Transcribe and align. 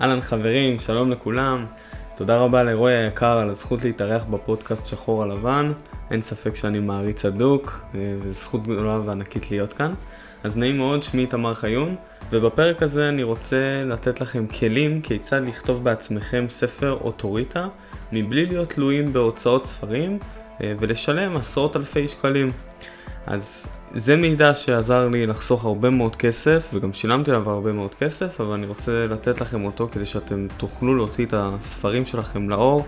אהלן 0.00 0.20
חברים, 0.20 0.78
שלום 0.78 1.10
לכולם. 1.10 1.66
תודה 2.16 2.36
רבה 2.36 2.62
לרועי 2.62 2.96
היקר 2.96 3.38
על 3.38 3.50
הזכות 3.50 3.84
להתארח 3.84 4.24
בפודקאסט 4.24 4.86
שחור 4.86 5.22
על 5.22 5.32
לבן. 5.32 5.72
אין 6.10 6.20
ספק 6.22 6.54
שאני 6.56 6.78
מעריץ 6.78 7.24
הדוק, 7.24 7.80
אה, 7.94 8.14
וזו 8.22 8.40
זכות 8.40 8.62
גדולה 8.62 9.00
וענקית 9.06 9.50
להיות 9.50 9.72
כאן. 9.72 9.94
אז 10.42 10.56
נעים 10.56 10.78
מאוד, 10.78 11.02
שמי 11.02 11.26
תמר 11.26 11.54
חיון, 11.54 11.96
ובפרק 12.30 12.82
הזה 12.82 13.08
אני 13.08 13.22
רוצה 13.22 13.82
לתת 13.86 14.20
לכם 14.20 14.46
כלים 14.46 15.02
כיצד 15.02 15.48
לכתוב 15.48 15.84
בעצמכם 15.84 16.46
ספר 16.48 16.98
אוטוריטה, 17.00 17.66
מבלי 18.12 18.46
להיות 18.46 18.70
תלויים 18.70 19.12
בהוצאות 19.12 19.64
ספרים, 19.64 20.18
אה, 20.62 20.72
ולשלם 20.80 21.36
עשרות 21.36 21.76
אלפי 21.76 22.08
שקלים. 22.08 22.50
אז 23.26 23.66
זה 23.94 24.16
מידע 24.16 24.54
שעזר 24.54 25.08
לי 25.08 25.26
לחסוך 25.26 25.64
הרבה 25.64 25.90
מאוד 25.90 26.16
כסף, 26.16 26.70
וגם 26.74 26.92
שילמתי 26.92 27.30
עליו 27.30 27.50
הרבה 27.50 27.72
מאוד 27.72 27.94
כסף, 27.94 28.40
אבל 28.40 28.52
אני 28.52 28.66
רוצה 28.66 29.06
לתת 29.06 29.40
לכם 29.40 29.64
אותו 29.64 29.88
כדי 29.92 30.04
שאתם 30.04 30.46
תוכלו 30.56 30.96
להוציא 30.96 31.26
את 31.26 31.34
הספרים 31.36 32.04
שלכם 32.04 32.50
לאור 32.50 32.86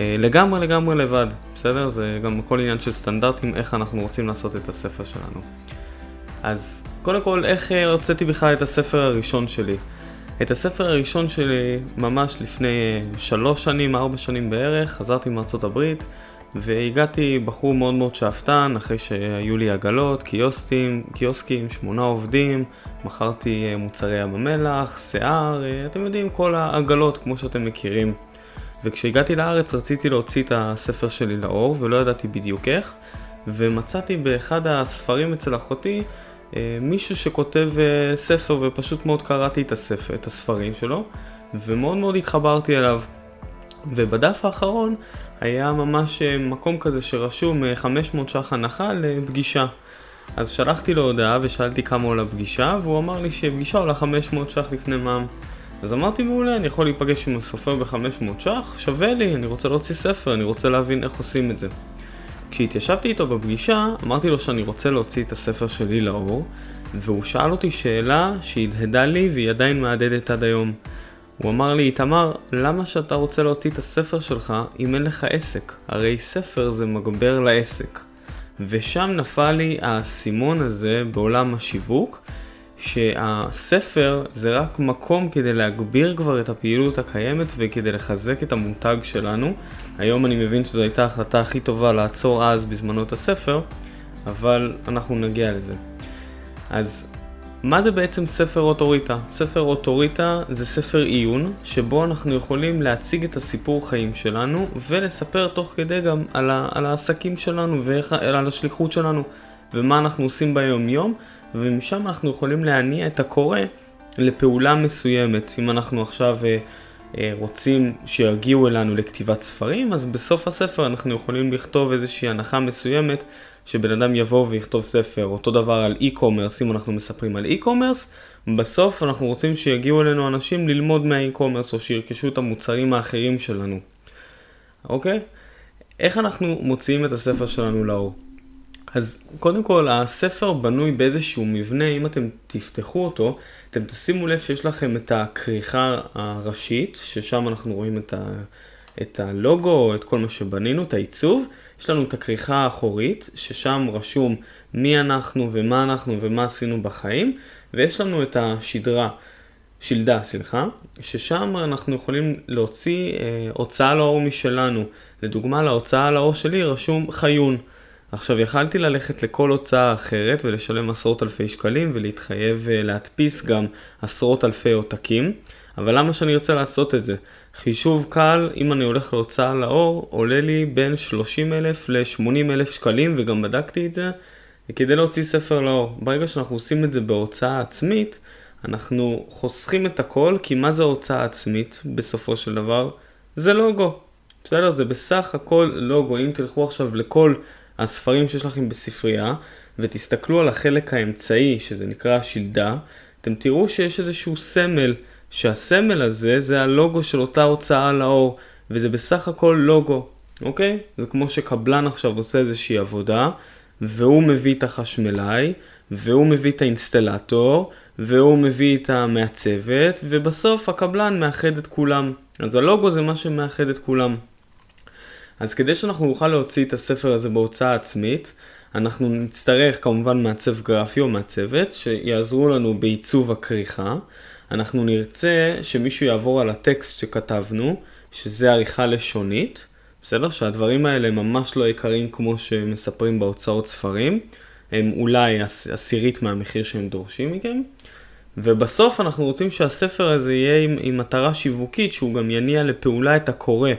אה, 0.00 0.16
לגמרי 0.18 0.60
לגמרי 0.60 0.96
לבד, 0.96 1.26
בסדר? 1.54 1.88
זה 1.88 2.18
גם 2.24 2.38
הכל 2.38 2.60
עניין 2.60 2.80
של 2.80 2.92
סטנדרטים, 2.92 3.54
איך 3.54 3.74
אנחנו 3.74 4.02
רוצים 4.02 4.26
לעשות 4.26 4.56
את 4.56 4.68
הספר 4.68 5.04
שלנו. 5.04 5.40
אז 6.42 6.84
קודם 7.02 7.20
כל, 7.22 7.44
איך 7.44 7.72
אה, 7.72 7.90
הוצאתי 7.90 8.24
בכלל 8.24 8.54
את 8.54 8.62
הספר 8.62 9.00
הראשון 9.00 9.48
שלי? 9.48 9.76
את 10.42 10.50
הספר 10.50 10.86
הראשון 10.86 11.28
שלי 11.28 11.78
ממש 11.96 12.36
לפני 12.40 12.68
אה, 12.68 13.18
שלוש 13.18 13.64
שנים, 13.64 13.96
ארבע 13.96 14.16
שנים 14.16 14.50
בערך, 14.50 14.90
חזרתי 14.90 15.30
מארצות 15.30 15.64
הברית. 15.64 16.06
והגעתי 16.60 17.38
בחור 17.38 17.74
מאוד 17.74 17.94
מאוד 17.94 18.14
שאפתן, 18.14 18.74
אחרי 18.76 18.98
שהיו 18.98 19.56
לי 19.56 19.70
עגלות, 19.70 20.22
קיוסטים, 20.22 21.02
קיוסקים, 21.14 21.70
שמונה 21.70 22.02
עובדים, 22.02 22.64
מכרתי 23.04 23.66
אה, 23.70 23.76
מוצרי 23.76 24.22
ים 24.22 24.34
המלח, 24.34 24.98
שיער, 24.98 25.64
אה, 25.64 25.86
אתם 25.86 26.04
יודעים, 26.04 26.30
כל 26.30 26.54
העגלות 26.54 27.18
כמו 27.18 27.36
שאתם 27.36 27.64
מכירים. 27.64 28.14
וכשהגעתי 28.84 29.36
לארץ 29.36 29.74
רציתי 29.74 30.10
להוציא 30.10 30.42
את 30.42 30.52
הספר 30.54 31.08
שלי 31.08 31.36
לאור, 31.36 31.76
ולא 31.80 31.96
ידעתי 31.96 32.28
בדיוק 32.28 32.68
איך, 32.68 32.94
ומצאתי 33.46 34.16
באחד 34.16 34.66
הספרים 34.66 35.32
אצל 35.32 35.56
אחותי 35.56 36.02
אה, 36.56 36.78
מישהו 36.80 37.16
שכותב 37.16 37.70
ספר, 38.14 38.58
ופשוט 38.62 39.06
מאוד 39.06 39.22
קראתי 39.22 39.62
את 39.62 39.72
הספר, 39.72 40.14
את 40.14 40.26
הספרים 40.26 40.74
שלו, 40.74 41.04
ומאוד 41.54 41.96
מאוד 41.96 42.16
התחברתי 42.16 42.76
אליו. 42.76 43.02
ובדף 43.92 44.44
האחרון 44.44 44.94
היה 45.40 45.72
ממש 45.72 46.22
אה, 46.22 46.38
מקום 46.38 46.78
כזה 46.78 47.02
שרשום 47.02 47.74
500 47.74 48.36
אה, 48.36 48.42
ש"ח 48.42 48.52
הנחה 48.52 48.92
לפגישה. 48.92 49.66
אז 50.36 50.50
שלחתי 50.50 50.94
לו 50.94 51.02
הודעה 51.02 51.38
ושאלתי 51.42 51.82
כמה 51.82 52.04
עולה 52.04 52.26
פגישה, 52.26 52.78
והוא 52.82 52.98
אמר 52.98 53.22
לי 53.22 53.30
שפגישה 53.30 53.78
עולה 53.78 53.94
500 53.94 54.50
ש"ח 54.50 54.72
לפני 54.72 54.96
מע"מ. 54.96 55.26
אז 55.82 55.92
אמרתי 55.92 56.22
מעולה, 56.22 56.56
אני 56.56 56.66
יכול 56.66 56.86
להיפגש 56.86 57.28
עם 57.28 57.36
הסופר 57.36 57.74
ב-500 57.74 58.40
ש"ח, 58.40 58.78
שווה 58.78 59.14
לי, 59.14 59.34
אני 59.34 59.46
רוצה 59.46 59.68
להוציא 59.68 59.94
ספר, 59.94 60.34
אני 60.34 60.44
רוצה 60.44 60.68
להבין 60.68 61.04
איך 61.04 61.12
עושים 61.12 61.50
את 61.50 61.58
זה. 61.58 61.68
כשהתיישבתי 62.50 63.08
איתו 63.08 63.26
בפגישה, 63.26 63.88
אמרתי 64.04 64.30
לו 64.30 64.38
שאני 64.38 64.62
רוצה 64.62 64.90
להוציא 64.90 65.24
את 65.24 65.32
הספר 65.32 65.68
שלי 65.68 66.00
לאור, 66.00 66.44
והוא 66.94 67.22
שאל 67.22 67.50
אותי 67.50 67.70
שאלה 67.70 68.32
שהדהדה 68.40 69.04
לי 69.04 69.30
והיא 69.34 69.50
עדיין 69.50 69.80
מהדהדת 69.80 70.30
עד 70.30 70.44
היום. 70.44 70.72
הוא 71.42 71.50
אמר 71.50 71.74
לי, 71.74 71.82
איתמר, 71.82 72.32
למה 72.52 72.86
שאתה 72.86 73.14
רוצה 73.14 73.42
להוציא 73.42 73.70
את 73.70 73.78
הספר 73.78 74.20
שלך 74.20 74.54
אם 74.80 74.94
אין 74.94 75.02
לך 75.02 75.26
עסק? 75.30 75.72
הרי 75.88 76.18
ספר 76.18 76.70
זה 76.70 76.86
מגבר 76.86 77.40
לעסק. 77.40 78.00
ושם 78.60 79.10
נפל 79.16 79.52
לי 79.52 79.78
האסימון 79.82 80.58
הזה 80.58 81.02
בעולם 81.12 81.54
השיווק, 81.54 82.22
שהספר 82.78 84.24
זה 84.32 84.58
רק 84.58 84.78
מקום 84.78 85.28
כדי 85.28 85.52
להגביר 85.52 86.16
כבר 86.16 86.40
את 86.40 86.48
הפעילות 86.48 86.98
הקיימת 86.98 87.46
וכדי 87.56 87.92
לחזק 87.92 88.42
את 88.42 88.52
המותג 88.52 88.96
שלנו. 89.02 89.52
היום 89.98 90.26
אני 90.26 90.36
מבין 90.36 90.64
שזו 90.64 90.82
הייתה 90.82 91.02
ההחלטה 91.02 91.40
הכי 91.40 91.60
טובה 91.60 91.92
לעצור 91.92 92.44
אז 92.44 92.64
בזמנו 92.64 93.02
את 93.02 93.12
הספר, 93.12 93.60
אבל 94.26 94.72
אנחנו 94.88 95.14
נגיע 95.14 95.52
לזה. 95.52 95.74
אז 96.70 97.08
מה 97.68 97.82
זה 97.82 97.90
בעצם 97.90 98.26
ספר 98.26 98.60
אוטוריטה? 98.60 99.18
ספר 99.28 99.60
אוטוריטה 99.60 100.42
זה 100.48 100.66
ספר 100.66 100.98
עיון, 100.98 101.52
שבו 101.64 102.04
אנחנו 102.04 102.34
יכולים 102.34 102.82
להציג 102.82 103.24
את 103.24 103.36
הסיפור 103.36 103.88
חיים 103.88 104.14
שלנו, 104.14 104.66
ולספר 104.88 105.48
תוך 105.48 105.72
כדי 105.76 106.00
גם 106.00 106.22
על, 106.34 106.50
ה- 106.50 106.68
על 106.72 106.86
העסקים 106.86 107.36
שלנו 107.36 107.84
ועל 107.84 108.46
השליחות 108.46 108.92
שלנו, 108.92 109.22
ומה 109.74 109.98
אנחנו 109.98 110.24
עושים 110.24 110.54
ביום 110.54 110.88
יום, 110.88 111.14
ומשם 111.54 112.06
אנחנו 112.06 112.30
יכולים 112.30 112.64
להניע 112.64 113.06
את 113.06 113.20
הקורא 113.20 113.60
לפעולה 114.18 114.74
מסוימת. 114.74 115.54
אם 115.58 115.70
אנחנו 115.70 116.02
עכשיו 116.02 116.38
אה, 116.44 116.58
רוצים 117.32 117.92
שיגיעו 118.06 118.68
אלינו 118.68 118.94
לכתיבת 118.94 119.42
ספרים, 119.42 119.92
אז 119.92 120.06
בסוף 120.06 120.48
הספר 120.48 120.86
אנחנו 120.86 121.14
יכולים 121.14 121.52
לכתוב 121.52 121.92
איזושהי 121.92 122.28
הנחה 122.28 122.60
מסוימת 122.60 123.24
שבן 123.66 123.90
אדם 123.90 124.14
יבוא 124.14 124.46
ויכתוב 124.48 124.82
ספר, 124.82 125.24
אותו 125.26 125.50
דבר 125.50 125.72
על 125.72 125.96
e-commerce, 126.00 126.62
אם 126.62 126.72
אנחנו 126.72 126.92
מספרים 126.92 127.36
על 127.36 127.46
e-commerce, 127.46 128.06
בסוף 128.56 129.02
אנחנו 129.02 129.26
רוצים 129.26 129.56
שיגיעו 129.56 130.02
אלינו 130.02 130.28
אנשים 130.28 130.68
ללמוד 130.68 131.06
מה-e-commerce 131.06 131.72
או 131.72 131.78
שירכשו 131.78 132.28
את 132.28 132.38
המוצרים 132.38 132.92
האחרים 132.92 133.38
שלנו. 133.38 133.80
אוקיי? 134.88 135.20
איך 136.00 136.18
אנחנו 136.18 136.58
מוציאים 136.60 137.04
את 137.04 137.12
הספר 137.12 137.46
שלנו 137.46 137.84
לאור? 137.84 138.14
אז 138.96 139.18
קודם 139.40 139.62
כל, 139.62 139.88
הספר 139.88 140.52
בנוי 140.52 140.92
באיזשהו 140.92 141.44
מבנה, 141.44 141.88
אם 141.88 142.06
אתם 142.06 142.28
תפתחו 142.46 143.04
אותו, 143.04 143.38
אתם 143.70 143.84
תשימו 143.84 144.26
לב 144.26 144.38
שיש 144.38 144.66
לכם 144.66 144.96
את 144.96 145.12
הכריכה 145.12 146.00
הראשית, 146.14 147.00
ששם 147.04 147.48
אנחנו 147.48 147.74
רואים 147.74 147.98
את, 147.98 148.14
ה, 148.14 148.32
את 149.02 149.20
הלוגו, 149.20 149.94
את 149.94 150.04
כל 150.04 150.18
מה 150.18 150.28
שבנינו, 150.28 150.82
את 150.82 150.94
העיצוב. 150.94 151.48
יש 151.80 151.90
לנו 151.90 152.02
את 152.02 152.14
הכריכה 152.14 152.54
האחורית, 152.54 153.30
ששם 153.34 153.86
רשום 153.92 154.36
מי 154.74 155.00
אנחנו 155.00 155.48
ומה 155.52 155.84
אנחנו 155.84 156.20
ומה 156.20 156.44
עשינו 156.44 156.82
בחיים, 156.82 157.38
ויש 157.74 158.00
לנו 158.00 158.22
את 158.22 158.36
השדרה, 158.40 159.08
שלדה, 159.80 160.20
סליחה, 160.24 160.66
ששם 161.00 161.56
אנחנו 161.56 161.94
יכולים 161.94 162.36
להוציא 162.48 163.12
אה, 163.12 163.50
הוצאה 163.52 163.94
לאור 163.94 164.20
משלנו. 164.20 164.84
לדוגמה, 165.22 165.62
להוצאה 165.62 166.10
לאור 166.10 166.34
שלי 166.34 166.62
רשום 166.62 167.10
חיון. 167.10 167.58
עכשיו, 168.16 168.40
יכלתי 168.40 168.78
ללכת 168.78 169.22
לכל 169.22 169.50
הוצאה 169.50 169.92
אחרת 169.92 170.44
ולשלם 170.44 170.90
עשרות 170.90 171.22
אלפי 171.22 171.48
שקלים 171.48 171.90
ולהתחייב 171.94 172.68
אה, 172.68 172.82
להדפיס 172.82 173.44
גם 173.44 173.66
עשרות 174.02 174.44
אלפי 174.44 174.72
עותקים, 174.72 175.32
אבל 175.78 175.98
למה 175.98 176.12
שאני 176.12 176.34
ארצה 176.34 176.54
לעשות 176.54 176.94
את 176.94 177.04
זה? 177.04 177.14
חישוב 177.54 178.06
קל, 178.08 178.50
אם 178.56 178.72
אני 178.72 178.84
הולך 178.84 179.12
להוצאה 179.12 179.54
לאור, 179.54 180.08
עולה 180.10 180.40
לי 180.40 180.66
בין 180.66 180.96
30 180.96 181.52
אלף 181.52 181.88
ל-80 181.88 182.50
אלף 182.50 182.70
שקלים, 182.70 183.14
וגם 183.18 183.42
בדקתי 183.42 183.86
את 183.86 183.94
זה, 183.94 184.10
כדי 184.76 184.96
להוציא 184.96 185.22
ספר 185.22 185.60
לאור. 185.60 185.98
ברגע 186.00 186.28
שאנחנו 186.28 186.56
עושים 186.56 186.84
את 186.84 186.92
זה 186.92 187.00
בהוצאה 187.00 187.60
עצמית, 187.60 188.18
אנחנו 188.64 189.26
חוסכים 189.28 189.86
את 189.86 190.00
הכל, 190.00 190.36
כי 190.42 190.54
מה 190.54 190.72
זה 190.72 190.82
הוצאה 190.82 191.24
עצמית 191.24 191.82
בסופו 191.94 192.36
של 192.36 192.54
דבר? 192.54 192.90
זה 193.36 193.52
לוגו. 193.52 193.98
בסדר? 194.44 194.70
זה 194.70 194.84
בסך 194.84 195.34
הכל 195.34 195.72
לוגו. 195.74 196.18
אם 196.18 196.30
תלכו 196.34 196.64
עכשיו 196.64 196.96
לכל 196.96 197.34
הספרים 197.78 198.28
שיש 198.28 198.44
לכם 198.44 198.68
בספרייה, 198.68 199.34
ותסתכלו 199.78 200.40
על 200.40 200.48
החלק 200.48 200.94
האמצעי, 200.94 201.60
שזה 201.60 201.86
נקרא 201.86 202.16
השלדה, 202.16 202.76
אתם 203.20 203.34
תראו 203.34 203.68
שיש 203.68 204.00
איזשהו 204.00 204.36
סמל. 204.36 204.94
שהסמל 205.30 206.02
הזה 206.02 206.40
זה 206.40 206.62
הלוגו 206.62 207.02
של 207.02 207.20
אותה 207.20 207.42
הוצאה 207.42 207.92
לאור, 207.92 208.36
וזה 208.70 208.88
בסך 208.88 209.28
הכל 209.28 209.56
לוגו, 209.60 210.08
אוקיי? 210.42 210.78
זה 210.96 211.06
כמו 211.06 211.28
שקבלן 211.28 211.86
עכשיו 211.86 212.16
עושה 212.16 212.38
איזושהי 212.38 212.78
עבודה, 212.78 213.28
והוא 213.80 214.22
מביא 214.22 214.54
את 214.54 214.62
החשמלאי, 214.62 215.52
והוא 215.90 216.26
מביא 216.26 216.52
את 216.52 216.62
האינסטלטור, 216.62 217.70
והוא 217.98 218.38
מביא 218.38 218.78
את 218.78 218.90
המעצבת, 218.90 220.00
ובסוף 220.04 220.68
הקבלן 220.68 221.20
מאחד 221.20 221.58
את 221.58 221.66
כולם. 221.66 222.12
אז 222.38 222.54
הלוגו 222.54 222.90
זה 222.90 223.02
מה 223.02 223.16
שמאחד 223.16 223.68
את 223.68 223.78
כולם. 223.78 224.16
אז 225.40 225.54
כדי 225.54 225.74
שאנחנו 225.74 226.06
נוכל 226.06 226.28
להוציא 226.28 226.64
את 226.64 226.72
הספר 226.72 227.12
הזה 227.12 227.28
בהוצאה 227.28 227.74
עצמית, 227.74 228.32
אנחנו 228.74 229.08
נצטרך 229.08 229.84
כמובן 229.84 230.22
מעצב 230.22 230.60
גרפי 230.60 231.00
או 231.00 231.08
מעצבת 231.08 231.72
שיעזרו 231.72 232.48
לנו 232.48 232.74
בעיצוב 232.74 233.30
הכריכה. 233.30 233.94
אנחנו 234.50 234.84
נרצה 234.84 235.56
שמישהו 235.62 236.06
יעבור 236.06 236.40
על 236.40 236.50
הטקסט 236.50 236.98
שכתבנו, 236.98 237.80
שזה 238.12 238.52
עריכה 238.52 238.86
לשונית, 238.86 239.66
בסדר? 240.02 240.30
שהדברים 240.30 240.86
האלה 240.86 241.10
ממש 241.10 241.56
לא 241.56 241.68
יקרים 241.68 242.10
כמו 242.10 242.38
שמספרים 242.38 243.18
בהוצאות 243.18 243.66
ספרים, 243.66 244.18
הם 244.72 244.92
אולי 244.96 245.38
עשירית 245.72 246.22
מהמחיר 246.22 246.62
שהם 246.62 246.88
דורשים 246.88 247.32
מכם. 247.32 247.62
ובסוף 248.36 249.00
אנחנו 249.00 249.24
רוצים 249.24 249.50
שהספר 249.50 250.08
הזה 250.08 250.34
יהיה 250.34 250.64
עם, 250.64 250.76
עם 250.80 250.96
מטרה 250.96 251.34
שיווקית, 251.34 251.92
שהוא 251.92 252.14
גם 252.14 252.30
יניע 252.30 252.62
לפעולה 252.62 253.16
את 253.16 253.28
הקורא. 253.28 253.70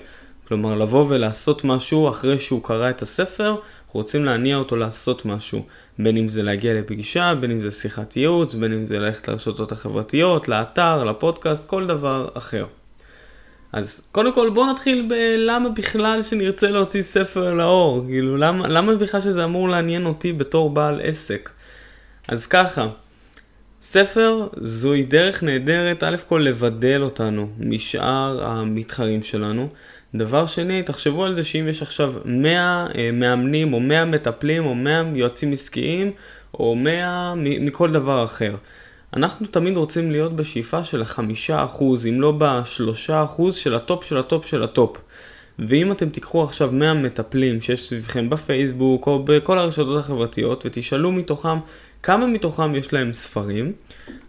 כלומר, 0.48 0.76
לבוא 0.76 1.06
ולעשות 1.10 1.64
משהו 1.64 2.10
אחרי 2.10 2.40
שהוא 2.40 2.64
קרא 2.64 2.90
את 2.90 3.02
הספר, 3.02 3.50
אנחנו 3.50 4.00
רוצים 4.00 4.26
להניע 4.26 4.56
אותו 4.56 4.76
לעשות 4.76 5.26
משהו. 5.26 5.66
בין 6.00 6.18
אם 6.18 6.28
זה 6.28 6.44
להגיע 6.44 6.74
לפגישה, 6.74 7.34
בין 7.40 7.52
אם 7.52 7.62
זה 7.62 7.72
שיחת 7.72 8.18
ייעוץ, 8.18 8.56
בין 8.56 8.74
אם 8.74 8.86
זה 8.86 9.00
ללכת 9.00 9.28
לרשתות 9.28 9.72
החברתיות, 9.72 10.50
לאתר, 10.50 11.04
לפודקאסט, 11.04 11.70
כל 11.70 11.88
דבר 11.88 12.28
אחר. 12.34 12.66
אז 13.74 14.08
קודם 14.12 14.34
כל 14.34 14.50
בואו 14.50 14.72
נתחיל 14.72 15.06
בלמה 15.10 15.70
בכלל 15.70 16.24
שנרצה 16.24 16.70
להוציא 16.70 17.02
ספר 17.02 17.54
לאור, 17.54 18.04
כאילו 18.06 18.38
למה, 18.38 18.68
למה 18.68 18.96
בכלל 18.96 19.22
שזה 19.22 19.44
אמור 19.44 19.70
לעניין 19.70 20.06
אותי 20.06 20.34
בתור 20.34 20.70
בעל 20.70 21.02
עסק. 21.04 21.50
אז 22.28 22.48
ככה, 22.48 22.88
ספר 23.90 24.48
זוהי 24.58 25.04
דרך 25.04 25.44
נהדרת, 25.44 26.04
א' 26.04 26.16
כל 26.28 26.38
לבדל 26.38 27.02
אותנו 27.04 27.50
משאר 27.60 28.46
המתחרים 28.46 29.24
שלנו. 29.24 29.70
דבר 30.16 30.46
שני, 30.46 30.84
תחשבו 30.84 31.24
על 31.24 31.36
זה 31.36 31.44
שאם 31.44 31.68
יש 31.68 31.82
עכשיו 31.82 32.14
100 32.26 32.88
אה, 32.96 33.10
מאמנים 33.14 33.74
או 33.74 33.80
100 33.80 34.06
מטפלים 34.06 34.66
או 34.66 34.76
100 34.76 35.04
יועצים 35.16 35.52
עסקיים 35.52 36.12
או 36.54 36.76
100 36.76 37.34
מכל 37.38 37.92
דבר 37.92 38.24
אחר. 38.24 38.56
אנחנו 39.14 39.48
תמיד 39.48 39.78
רוצים 39.78 40.12
להיות 40.12 40.36
בשאיפה 40.36 40.84
של 40.84 41.02
החמישה 41.02 41.64
אחוז, 41.64 42.08
אם 42.08 42.22
לא 42.22 42.34
בשלושה 42.38 43.24
אחוז 43.24 43.56
של 43.56 43.76
ה 43.76 43.83
top 43.83 44.04
של 44.04 44.18
ה 44.18 44.25
top 44.25 44.46
של 44.46 44.64
ה 44.64 44.71
top. 44.71 44.98
ואם 45.60 45.92
אתם 45.92 46.10
תיקחו 46.10 46.44
עכשיו 46.44 46.70
100 46.72 46.94
מטפלים 46.94 47.62
שיש 47.62 47.90
סביבכם 47.90 48.30
בפייסבוק 48.30 49.08
או 49.08 49.24
בכל 49.24 49.60
הרשתות 49.60 50.00
החברתיות 50.00 50.66
ותשאלו 50.66 51.12
מתוכם 51.12 51.58
כמה 52.04 52.28
מתוכם 52.28 52.76
יש 52.76 52.94
להם 52.94 53.14
ספרים, 53.14 53.74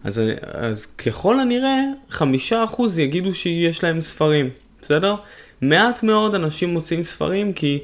אז, 0.03 0.21
אז 0.53 0.85
ככל 0.85 1.39
הנראה 1.39 1.79
חמישה 2.09 2.63
אחוז 2.63 2.99
יגידו 2.99 3.33
שיש 3.33 3.83
להם 3.83 4.01
ספרים, 4.01 4.49
בסדר? 4.81 5.15
מעט 5.61 6.03
מאוד 6.03 6.35
אנשים 6.35 6.73
מוצאים 6.73 7.03
ספרים 7.03 7.53
כי 7.53 7.79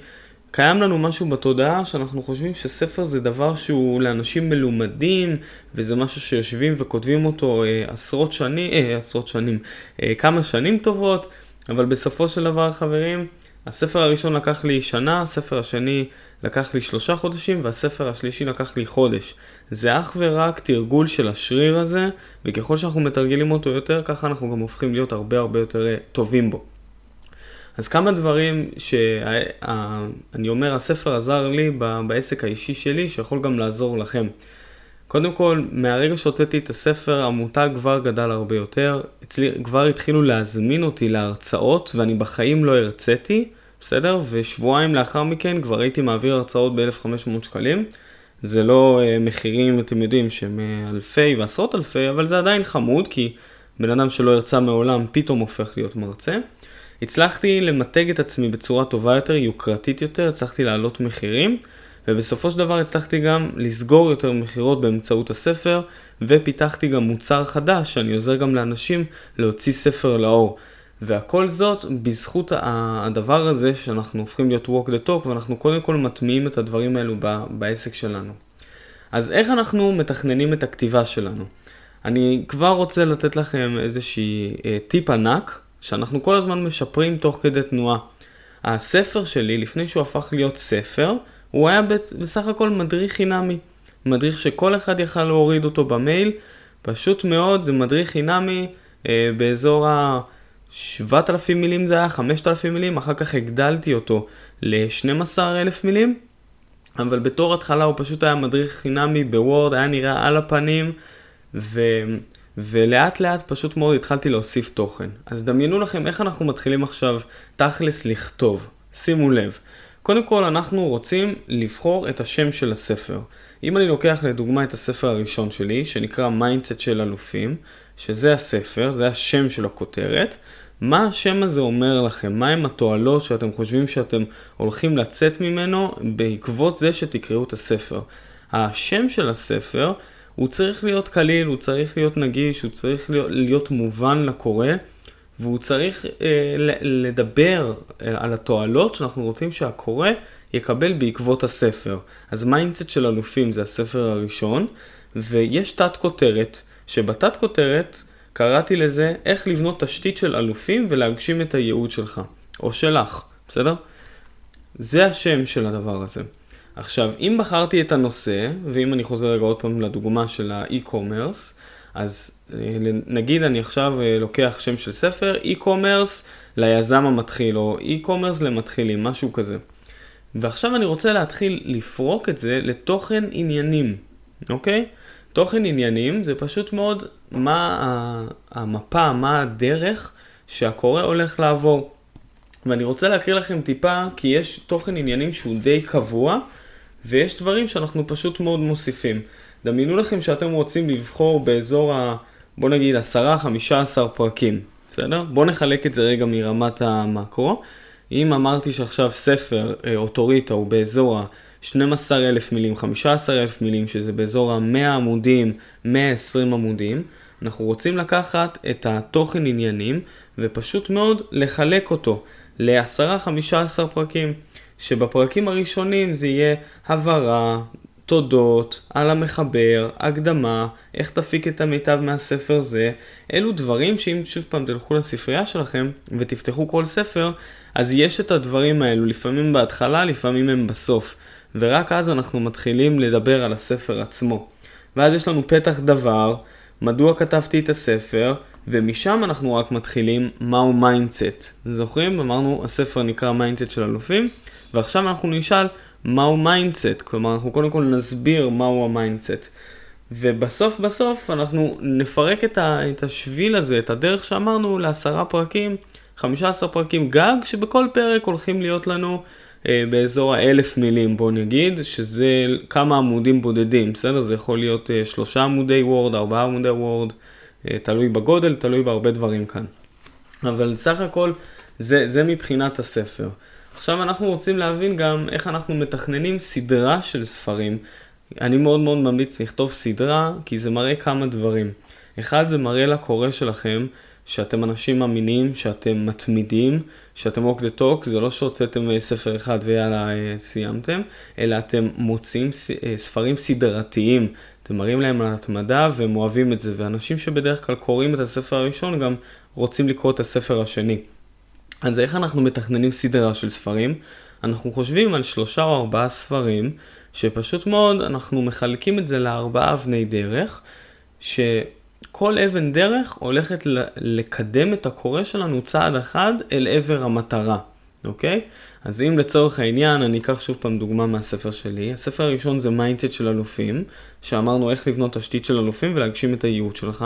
קיים 0.55 0.81
לנו 0.81 0.97
משהו 0.97 1.25
בתודעה 1.29 1.85
שאנחנו 1.85 2.23
חושבים 2.23 2.53
שספר 2.53 3.05
זה 3.05 3.19
דבר 3.19 3.55
שהוא 3.55 4.01
לאנשים 4.01 4.49
מלומדים 4.49 5.37
וזה 5.75 5.95
משהו 5.95 6.21
שיושבים 6.21 6.73
וכותבים 6.77 7.25
אותו 7.25 7.63
אה, 7.63 7.85
עשרות 7.87 8.33
שנים, 8.33 8.71
אה, 8.71 8.97
עשרות 8.97 9.27
שנים, 9.27 9.59
אה, 10.03 10.15
כמה 10.15 10.43
שנים 10.43 10.77
טובות, 10.77 11.27
אבל 11.69 11.85
בסופו 11.85 12.27
של 12.27 12.43
דבר 12.43 12.71
חברים, 12.71 13.27
הספר 13.67 13.99
הראשון 13.99 14.33
לקח 14.33 14.65
לי 14.65 14.81
שנה, 14.81 15.21
הספר 15.21 15.59
השני 15.59 16.05
לקח 16.43 16.73
לי 16.73 16.81
שלושה 16.81 17.15
חודשים 17.15 17.59
והספר 17.63 18.09
השלישי 18.09 18.45
לקח 18.45 18.77
לי 18.77 18.85
חודש. 18.85 19.33
זה 19.71 19.99
אך 19.99 20.13
ורק 20.17 20.59
תרגול 20.59 21.07
של 21.07 21.27
השריר 21.27 21.77
הזה, 21.77 22.07
וככל 22.45 22.77
שאנחנו 22.77 22.99
מתרגלים 22.99 23.51
אותו 23.51 23.69
יותר, 23.69 24.01
ככה 24.05 24.27
אנחנו 24.27 24.51
גם 24.51 24.59
הופכים 24.59 24.93
להיות 24.93 25.11
הרבה 25.11 25.39
הרבה 25.39 25.59
יותר 25.59 25.87
אה, 25.87 25.97
טובים 26.11 26.49
בו. 26.49 26.65
אז 27.77 27.87
כמה 27.87 28.11
דברים 28.11 28.69
שאני 28.77 30.49
אומר, 30.49 30.73
הספר 30.73 31.15
עזר 31.15 31.47
לי 31.47 31.71
בעסק 32.07 32.43
האישי 32.43 32.73
שלי, 32.73 33.09
שיכול 33.09 33.41
גם 33.41 33.59
לעזור 33.59 33.97
לכם. 33.97 34.27
קודם 35.07 35.31
כל, 35.31 35.65
מהרגע 35.71 36.17
שהוצאתי 36.17 36.57
את 36.57 36.69
הספר, 36.69 37.23
המותג 37.23 37.69
כבר 37.75 37.99
גדל 37.99 38.31
הרבה 38.31 38.55
יותר. 38.55 39.01
אצלי 39.23 39.51
כבר 39.63 39.85
התחילו 39.85 40.21
להזמין 40.21 40.83
אותי 40.83 41.09
להרצאות, 41.09 41.91
ואני 41.95 42.13
בחיים 42.15 42.65
לא 42.65 42.77
הרציתי, 42.77 43.49
בסדר? 43.85 44.19
ושבועיים 44.29 44.95
לאחר 44.95 45.23
מכן 45.23 45.61
כבר 45.61 45.81
הייתי 45.81 46.01
מעביר 46.01 46.35
הרצאות 46.35 46.75
ב-1500 46.75 47.45
שקלים. 47.45 47.85
זה 48.41 48.63
לא 48.63 49.01
uh, 49.01 49.19
מחירים, 49.19 49.79
אתם 49.79 50.01
יודעים, 50.01 50.29
שהם 50.29 50.59
uh, 50.59 50.95
אלפי 50.95 51.35
ועשרות 51.39 51.75
אלפי, 51.75 52.09
אבל 52.09 52.27
זה 52.27 52.37
עדיין 52.37 52.63
חמוד, 52.63 53.07
כי 53.07 53.33
בן 53.79 53.89
אדם 53.89 54.09
שלא 54.09 54.31
הרצה 54.31 54.59
מעולם 54.59 55.05
פתאום 55.11 55.39
הופך 55.39 55.73
להיות 55.77 55.95
מרצה. 55.95 56.35
הצלחתי 57.01 57.61
למתג 57.61 58.09
את 58.09 58.19
עצמי 58.19 58.49
בצורה 58.49 58.85
טובה 58.85 59.15
יותר, 59.15 59.33
יוקרתית 59.33 60.01
יותר, 60.01 60.29
הצלחתי 60.29 60.63
להעלות 60.63 60.99
מחירים, 60.99 61.57
ובסופו 62.07 62.51
של 62.51 62.57
דבר 62.57 62.77
הצלחתי 62.77 63.19
גם 63.19 63.49
לסגור 63.55 64.09
יותר 64.09 64.31
מכירות 64.31 64.81
באמצעות 64.81 65.29
הספר, 65.29 65.81
ופיתחתי 66.21 66.87
גם 66.87 67.03
מוצר 67.03 67.43
חדש, 67.43 67.93
שאני 67.93 68.13
עוזר 68.13 68.35
גם 68.35 68.55
לאנשים 68.55 69.05
להוציא 69.37 69.73
ספר 69.73 70.17
לאור. 70.17 70.57
והכל 71.01 71.47
זאת 71.47 71.85
בזכות 72.03 72.51
הדבר 72.61 73.47
הזה 73.47 73.75
שאנחנו 73.75 74.19
הופכים 74.19 74.49
להיות 74.49 74.67
walk 74.67 74.89
the 74.89 75.07
talk 75.07 75.27
ואנחנו 75.27 75.57
קודם 75.57 75.81
כל 75.81 75.95
מטמיעים 75.95 76.47
את 76.47 76.57
הדברים 76.57 76.97
האלו 76.97 77.15
בעסק 77.49 77.93
שלנו. 77.93 78.33
אז 79.11 79.31
איך 79.31 79.49
אנחנו 79.49 79.91
מתכננים 79.91 80.53
את 80.53 80.63
הכתיבה 80.63 81.05
שלנו? 81.05 81.45
אני 82.05 82.45
כבר 82.47 82.69
רוצה 82.69 83.05
לתת 83.05 83.35
לכם 83.35 83.77
איזושהי 83.79 84.55
אה, 84.65 84.77
טיפ 84.87 85.09
ענק 85.09 85.61
שאנחנו 85.81 86.23
כל 86.23 86.35
הזמן 86.35 86.63
משפרים 86.63 87.17
תוך 87.17 87.39
כדי 87.41 87.61
תנועה. 87.63 87.97
הספר 88.63 89.25
שלי, 89.25 89.57
לפני 89.57 89.87
שהוא 89.87 90.01
הפך 90.01 90.29
להיות 90.31 90.57
ספר, 90.57 91.13
הוא 91.51 91.69
היה 91.69 91.81
בסך 92.19 92.47
הכל 92.47 92.69
מדריך 92.69 93.13
חינמי. 93.13 93.57
מדריך 94.05 94.37
שכל 94.37 94.75
אחד 94.75 94.99
יכל 94.99 95.23
להוריד 95.23 95.65
אותו 95.65 95.85
במייל, 95.85 96.31
פשוט 96.81 97.23
מאוד, 97.23 97.63
זה 97.63 97.71
מדריך 97.71 98.09
חינמי 98.09 98.67
אה, 99.09 99.29
באזור 99.37 99.87
ה-7,000 100.75 101.53
מילים 101.55 101.87
זה 101.87 101.93
היה, 101.93 102.09
5,000 102.09 102.73
מילים, 102.73 102.97
אחר 102.97 103.13
כך 103.13 103.35
הגדלתי 103.35 103.93
אותו 103.93 104.25
ל-12,000 104.61 105.39
מילים, 105.83 106.19
אבל 106.99 107.19
בתור 107.19 107.53
התחלה 107.53 107.83
הוא 107.83 107.93
פשוט 107.97 108.23
היה 108.23 108.35
מדריך 108.35 108.71
חינמי 108.71 109.23
בוורד, 109.23 109.73
היה 109.73 109.87
נראה 109.87 110.27
על 110.27 110.37
הפנים, 110.37 110.91
ו... 111.55 111.81
ולאט 112.57 113.19
לאט 113.19 113.51
פשוט 113.51 113.77
מאוד 113.77 113.95
התחלתי 113.95 114.29
להוסיף 114.29 114.69
תוכן. 114.69 115.09
אז 115.25 115.43
דמיינו 115.43 115.79
לכם 115.79 116.07
איך 116.07 116.21
אנחנו 116.21 116.45
מתחילים 116.45 116.83
עכשיו 116.83 117.21
תכלס 117.55 118.05
לכתוב. 118.05 118.67
שימו 118.93 119.31
לב. 119.31 119.57
קודם 120.03 120.23
כל 120.23 120.43
אנחנו 120.43 120.87
רוצים 120.87 121.35
לבחור 121.47 122.09
את 122.09 122.19
השם 122.19 122.51
של 122.51 122.71
הספר. 122.71 123.19
אם 123.63 123.77
אני 123.77 123.87
לוקח 123.87 124.23
לדוגמה 124.23 124.63
את 124.63 124.73
הספר 124.73 125.07
הראשון 125.07 125.51
שלי, 125.51 125.85
שנקרא 125.85 126.29
mindset 126.29 126.79
של 126.79 127.01
אלופים, 127.01 127.55
שזה 127.97 128.33
הספר, 128.33 128.91
זה 128.91 129.07
השם 129.07 129.49
של 129.49 129.65
הכותרת, 129.65 130.35
מה 130.81 131.07
השם 131.07 131.43
הזה 131.43 131.61
אומר 131.61 132.01
לכם? 132.01 132.33
מהם 132.39 132.65
התועלות 132.65 133.23
שאתם 133.23 133.51
חושבים 133.51 133.87
שאתם 133.87 134.23
הולכים 134.57 134.97
לצאת 134.97 135.41
ממנו 135.41 135.91
בעקבות 136.01 136.77
זה 136.77 136.93
שתקראו 136.93 137.43
את 137.43 137.53
הספר? 137.53 138.01
השם 138.51 139.09
של 139.09 139.29
הספר 139.29 139.93
הוא 140.35 140.47
צריך 140.47 140.83
להיות 140.83 141.09
קליל, 141.09 141.47
הוא 141.47 141.57
צריך 141.57 141.97
להיות 141.97 142.17
נגיש, 142.17 142.61
הוא 142.61 142.71
צריך 142.71 143.09
להיות, 143.09 143.27
להיות 143.31 143.71
מובן 143.71 144.23
לקורא, 144.23 144.67
והוא 145.39 145.57
צריך 145.57 146.05
אה, 146.05 146.55
לדבר 146.81 147.73
אה, 148.01 148.13
על 148.17 148.33
התועלות 148.33 148.95
שאנחנו 148.95 149.23
רוצים 149.23 149.51
שהקורא 149.51 150.09
יקבל 150.53 150.93
בעקבות 150.93 151.43
הספר. 151.43 151.99
אז 152.31 152.43
mindset 152.43 152.89
של 152.89 153.05
אלופים 153.05 153.51
זה 153.51 153.61
הספר 153.61 154.09
הראשון, 154.09 154.67
ויש 155.15 155.71
תת 155.71 155.97
כותרת, 155.97 156.61
שבתת 156.87 157.37
כותרת 157.39 158.01
קראתי 158.37 158.75
לזה 158.75 159.13
איך 159.25 159.47
לבנות 159.47 159.83
תשתית 159.83 160.17
של 160.17 160.35
אלופים 160.35 160.87
ולהגשים 160.89 161.41
את 161.41 161.53
הייעוד 161.53 161.91
שלך, 161.91 162.21
או 162.59 162.73
שלך, 162.73 163.23
בסדר? 163.47 163.75
זה 164.75 165.05
השם 165.05 165.45
של 165.45 165.65
הדבר 165.65 166.01
הזה. 166.01 166.21
עכשיו, 166.75 167.11
אם 167.19 167.37
בחרתי 167.39 167.81
את 167.81 167.91
הנושא, 167.91 168.49
ואם 168.65 168.93
אני 168.93 169.03
חוזר 169.03 169.27
רגע 169.27 169.43
עוד 169.43 169.59
פעם 169.59 169.81
לדוגמה 169.81 170.27
של 170.27 170.51
ה 170.51 170.60
e-commerce, 170.60 171.53
אז 171.93 172.31
אה, 172.53 172.77
נגיד 173.07 173.43
אני 173.43 173.59
עכשיו 173.59 174.01
אה, 174.01 174.17
לוקח 174.19 174.59
שם 174.59 174.77
של 174.77 174.91
ספר, 174.91 175.35
e-commerce 175.43 176.23
ליזם 176.57 177.05
המתחיל, 177.05 177.57
או 177.57 177.77
e-commerce 177.79 178.41
למתחילים, 178.41 179.03
משהו 179.03 179.33
כזה. 179.33 179.57
ועכשיו 180.35 180.75
אני 180.75 180.85
רוצה 180.85 181.13
להתחיל 181.13 181.61
לפרוק 181.65 182.29
את 182.29 182.37
זה 182.37 182.59
לתוכן 182.63 183.23
עניינים, 183.31 183.95
אוקיי? 184.49 184.85
תוכן 185.35 185.65
עניינים 185.65 186.23
זה 186.23 186.35
פשוט 186.35 186.73
מאוד 186.73 187.03
מה 187.35 188.27
המפה, 188.51 189.13
מה 189.13 189.41
הדרך 189.41 190.11
שהקורא 190.47 191.01
הולך 191.01 191.39
לעבור. 191.39 191.91
ואני 192.65 192.83
רוצה 192.83 193.09
להקריא 193.09 193.35
לכם 193.35 193.61
טיפה, 193.61 194.03
כי 194.15 194.27
יש 194.27 194.59
תוכן 194.59 194.97
עניינים 194.97 195.31
שהוא 195.31 195.55
די 195.61 195.81
קבוע, 195.81 196.39
ויש 197.05 197.37
דברים 197.37 197.67
שאנחנו 197.67 198.07
פשוט 198.07 198.39
מאוד 198.39 198.59
מוסיפים. 198.59 199.21
דמיינו 199.65 199.97
לכם 199.97 200.21
שאתם 200.21 200.51
רוצים 200.51 200.89
לבחור 200.89 201.39
באזור 201.39 201.93
ה... 201.93 202.15
בוא 202.57 202.69
נגיד 202.69 202.95
10-15 202.95 204.07
פרקים, 204.13 204.59
בסדר? 204.89 205.23
בואו 205.23 205.45
נחלק 205.45 205.85
את 205.85 205.93
זה 205.93 206.01
רגע 206.01 206.25
מרמת 206.25 206.81
המקרו. 206.81 207.61
אם 208.11 208.33
אמרתי 208.33 208.73
שעכשיו 208.73 209.11
ספר 209.11 209.73
אה, 209.85 209.95
אוטוריטה 209.95 210.53
הוא 210.53 210.67
באזור 210.67 211.19
ה-12,000 211.19 212.55
מילים, 212.55 212.75
15,000 212.75 213.61
מילים, 213.61 213.87
שזה 213.87 214.11
באזור 214.11 214.51
ה-100 214.51 214.87
עמודים, 214.87 215.53
120 215.85 216.53
עמודים, 216.53 217.03
אנחנו 217.41 217.65
רוצים 217.65 217.97
לקחת 217.97 218.57
את 218.69 218.85
התוכן 218.85 219.45
עניינים 219.45 220.01
ופשוט 220.37 220.89
מאוד 220.89 221.21
לחלק 221.31 221.91
אותו 221.91 222.23
ל-10-15 222.59 223.87
פרקים, 223.93 224.33
שבפרקים 224.77 225.47
הראשונים 225.47 226.13
זה 226.13 226.27
יהיה 226.27 226.55
הבהרה, 226.87 227.61
תודות, 228.05 228.81
על 228.93 229.09
המחבר, 229.09 229.89
הקדמה, 229.97 230.67
איך 230.93 231.09
תפיק 231.09 231.47
את 231.47 231.61
המיטב 231.61 231.99
מהספר 232.01 232.61
זה, 232.61 232.91
אלו 233.33 233.51
דברים 233.51 233.97
שאם 233.97 234.21
שוב 234.25 234.45
פעם 234.49 234.65
תלכו 234.65 234.93
לספרייה 234.93 235.45
שלכם 235.45 235.89
ותפתחו 236.17 236.67
כל 236.67 236.85
ספר, 236.85 237.31
אז 237.75 237.93
יש 237.93 238.19
את 238.19 238.31
הדברים 238.31 238.81
האלו, 238.81 239.05
לפעמים 239.05 239.53
בהתחלה, 239.53 240.05
לפעמים 240.05 240.49
הם 240.49 240.67
בסוף. 240.67 241.15
ורק 241.55 241.91
אז 241.91 242.09
אנחנו 242.09 242.39
מתחילים 242.39 242.99
לדבר 242.99 243.43
על 243.43 243.53
הספר 243.53 244.01
עצמו. 244.01 244.47
ואז 244.95 245.13
יש 245.13 245.27
לנו 245.27 245.47
פתח 245.47 245.79
דבר, 245.79 246.35
מדוע 246.81 247.15
כתבתי 247.15 247.59
את 247.59 247.69
הספר, 247.69 248.35
ומשם 248.67 249.21
אנחנו 249.23 249.55
רק 249.55 249.71
מתחילים 249.71 250.29
מהו 250.41 250.73
mindset. 250.73 251.53
זוכרים? 251.65 252.19
אמרנו, 252.19 252.61
הספר 252.63 253.03
נקרא 253.03 253.31
mindset 253.31 253.71
של 253.71 253.83
אלופים, 253.83 254.29
ועכשיו 254.73 255.09
אנחנו 255.09 255.29
נשאל 255.29 255.67
מהו 256.03 256.37
mindset, 256.37 257.01
כלומר 257.01 257.33
אנחנו 257.33 257.51
קודם 257.51 257.69
כל 257.69 257.83
נסביר 257.83 258.49
מהו 258.49 258.85
ה 258.85 258.92
mindset. 258.92 259.49
ובסוף 260.11 260.79
בסוף 260.79 261.29
אנחנו 261.29 261.77
נפרק 261.81 262.43
את, 262.43 262.57
ה, 262.57 262.89
את 262.89 263.03
השביל 263.03 263.55
הזה, 263.55 263.79
את 263.79 263.89
הדרך 263.89 264.23
שאמרנו, 264.23 264.79
לעשרה 264.79 265.25
פרקים, 265.25 265.75
15 266.17 266.69
פרקים 266.69 267.09
גג, 267.09 267.35
שבכל 267.43 267.87
פרק 267.93 268.23
הולכים 268.23 268.61
להיות 268.61 268.87
לנו 268.87 269.21
באזור 269.89 270.35
האלף 270.35 270.77
מילים, 270.77 271.17
בוא 271.17 271.31
נגיד, 271.31 271.83
שזה 271.83 272.45
כמה 272.69 272.97
עמודים 272.97 273.41
בודדים, 273.41 273.93
בסדר? 273.93 274.21
זה 274.21 274.33
יכול 274.33 274.59
להיות 274.59 274.91
אה, 274.91 275.05
שלושה 275.05 275.43
עמודי 275.43 275.83
וורד, 275.83 276.15
ארבעה 276.15 276.43
עמודי 276.43 276.69
וורד, 276.69 277.13
אה, 277.71 277.77
תלוי 277.79 278.09
בגודל, 278.09 278.55
תלוי 278.55 278.83
בהרבה 278.83 279.11
דברים 279.11 279.45
כאן. 279.45 279.65
אבל 280.43 280.75
סך 280.75 280.99
הכל, 280.99 281.31
זה, 281.79 282.09
זה 282.09 282.23
מבחינת 282.23 282.79
הספר. 282.79 283.29
עכשיו 283.75 284.03
אנחנו 284.03 284.27
רוצים 284.27 284.57
להבין 284.57 284.97
גם 284.97 285.29
איך 285.31 285.47
אנחנו 285.47 285.75
מתכננים 285.75 286.39
סדרה 286.39 287.01
של 287.01 287.25
ספרים. 287.25 287.77
אני 288.41 288.57
מאוד 288.57 288.79
מאוד 288.79 288.97
ממליץ 288.97 289.41
לכתוב 289.41 289.71
סדרה, 289.71 290.33
כי 290.45 290.59
זה 290.59 290.69
מראה 290.69 290.95
כמה 290.95 291.27
דברים. 291.27 291.69
אחד, 292.19 292.47
זה 292.47 292.57
מראה 292.57 292.85
לקורא 292.85 293.31
שלכם 293.31 293.83
שאתם 294.25 294.63
אנשים 294.63 295.01
אמינים, 295.01 295.55
שאתם 295.55 296.05
מתמידים, 296.05 296.81
שאתם 297.15 297.49
walk 297.49 297.59
the 297.59 297.79
talk, 297.79 298.09
זה 298.09 298.19
לא 298.19 298.29
שהוצאתם 298.29 298.91
אה, 298.91 298.99
ספר 298.99 299.35
אחד 299.35 299.59
ויאללה 299.63 300.09
אה, 300.09 300.37
סיימתם, 300.37 301.01
אלא 301.39 301.57
אתם 301.57 301.89
מוצאים 301.97 302.49
אה, 302.83 302.97
ספרים 302.97 303.37
סדרתיים. 303.37 304.33
אתם 304.63 304.77
מראים 304.77 305.01
להם 305.01 305.21
על 305.21 305.33
התמדה 305.33 305.89
והם 305.95 306.15
אוהבים 306.15 306.53
את 306.53 306.59
זה, 306.59 306.73
ואנשים 306.77 307.17
שבדרך 307.17 307.65
כלל 307.65 307.75
קוראים 307.75 308.13
את 308.13 308.19
הספר 308.19 308.55
הראשון 308.55 308.99
גם 308.99 309.15
רוצים 309.53 309.89
לקרוא 309.89 310.11
את 310.11 310.19
הספר 310.19 310.61
השני. 310.61 311.01
אז 311.81 311.99
איך 311.99 312.15
אנחנו 312.15 312.41
מתכננים 312.41 312.91
סדרה 312.91 313.33
של 313.33 313.49
ספרים? 313.49 313.93
אנחנו 314.43 314.71
חושבים 314.71 315.13
על 315.13 315.23
שלושה 315.23 315.63
או 315.63 315.75
ארבעה 315.75 316.09
ספרים, 316.09 316.71
שפשוט 317.13 317.67
מאוד 317.67 318.01
אנחנו 318.01 318.41
מחלקים 318.41 318.99
את 318.99 319.07
זה 319.07 319.19
לארבעה 319.19 319.73
אבני 319.73 320.05
דרך, 320.05 320.61
שכל 322.15 322.37
אבן 322.37 322.71
דרך 322.71 323.13
הולכת 323.13 323.63
לקדם 323.95 324.73
את 324.73 324.85
הקורא 324.85 325.23
שלנו 325.23 325.61
צעד 325.61 325.95
אחד 325.95 326.33
אל 326.51 326.67
עבר 326.67 327.03
המטרה, 327.03 327.57
אוקיי? 328.05 328.41
אז 328.83 329.01
אם 329.01 329.17
לצורך 329.17 329.59
העניין, 329.59 330.01
אני 330.01 330.17
אקח 330.17 330.41
שוב 330.41 330.57
פעם 330.59 330.79
דוגמה 330.79 331.07
מהספר 331.07 331.51
שלי, 331.51 331.93
הספר 331.93 332.23
הראשון 332.23 332.59
זה 332.59 332.69
mindset 332.69 333.11
של 333.11 333.27
אלופים, 333.27 333.83
שאמרנו 334.21 334.71
איך 334.71 334.87
לבנות 334.87 335.13
תשתית 335.13 335.45
של 335.45 335.59
אלופים 335.59 335.95
ולהגשים 335.95 336.33
את 336.33 336.43
הייעוד 336.43 336.75
שלך. 336.75 337.05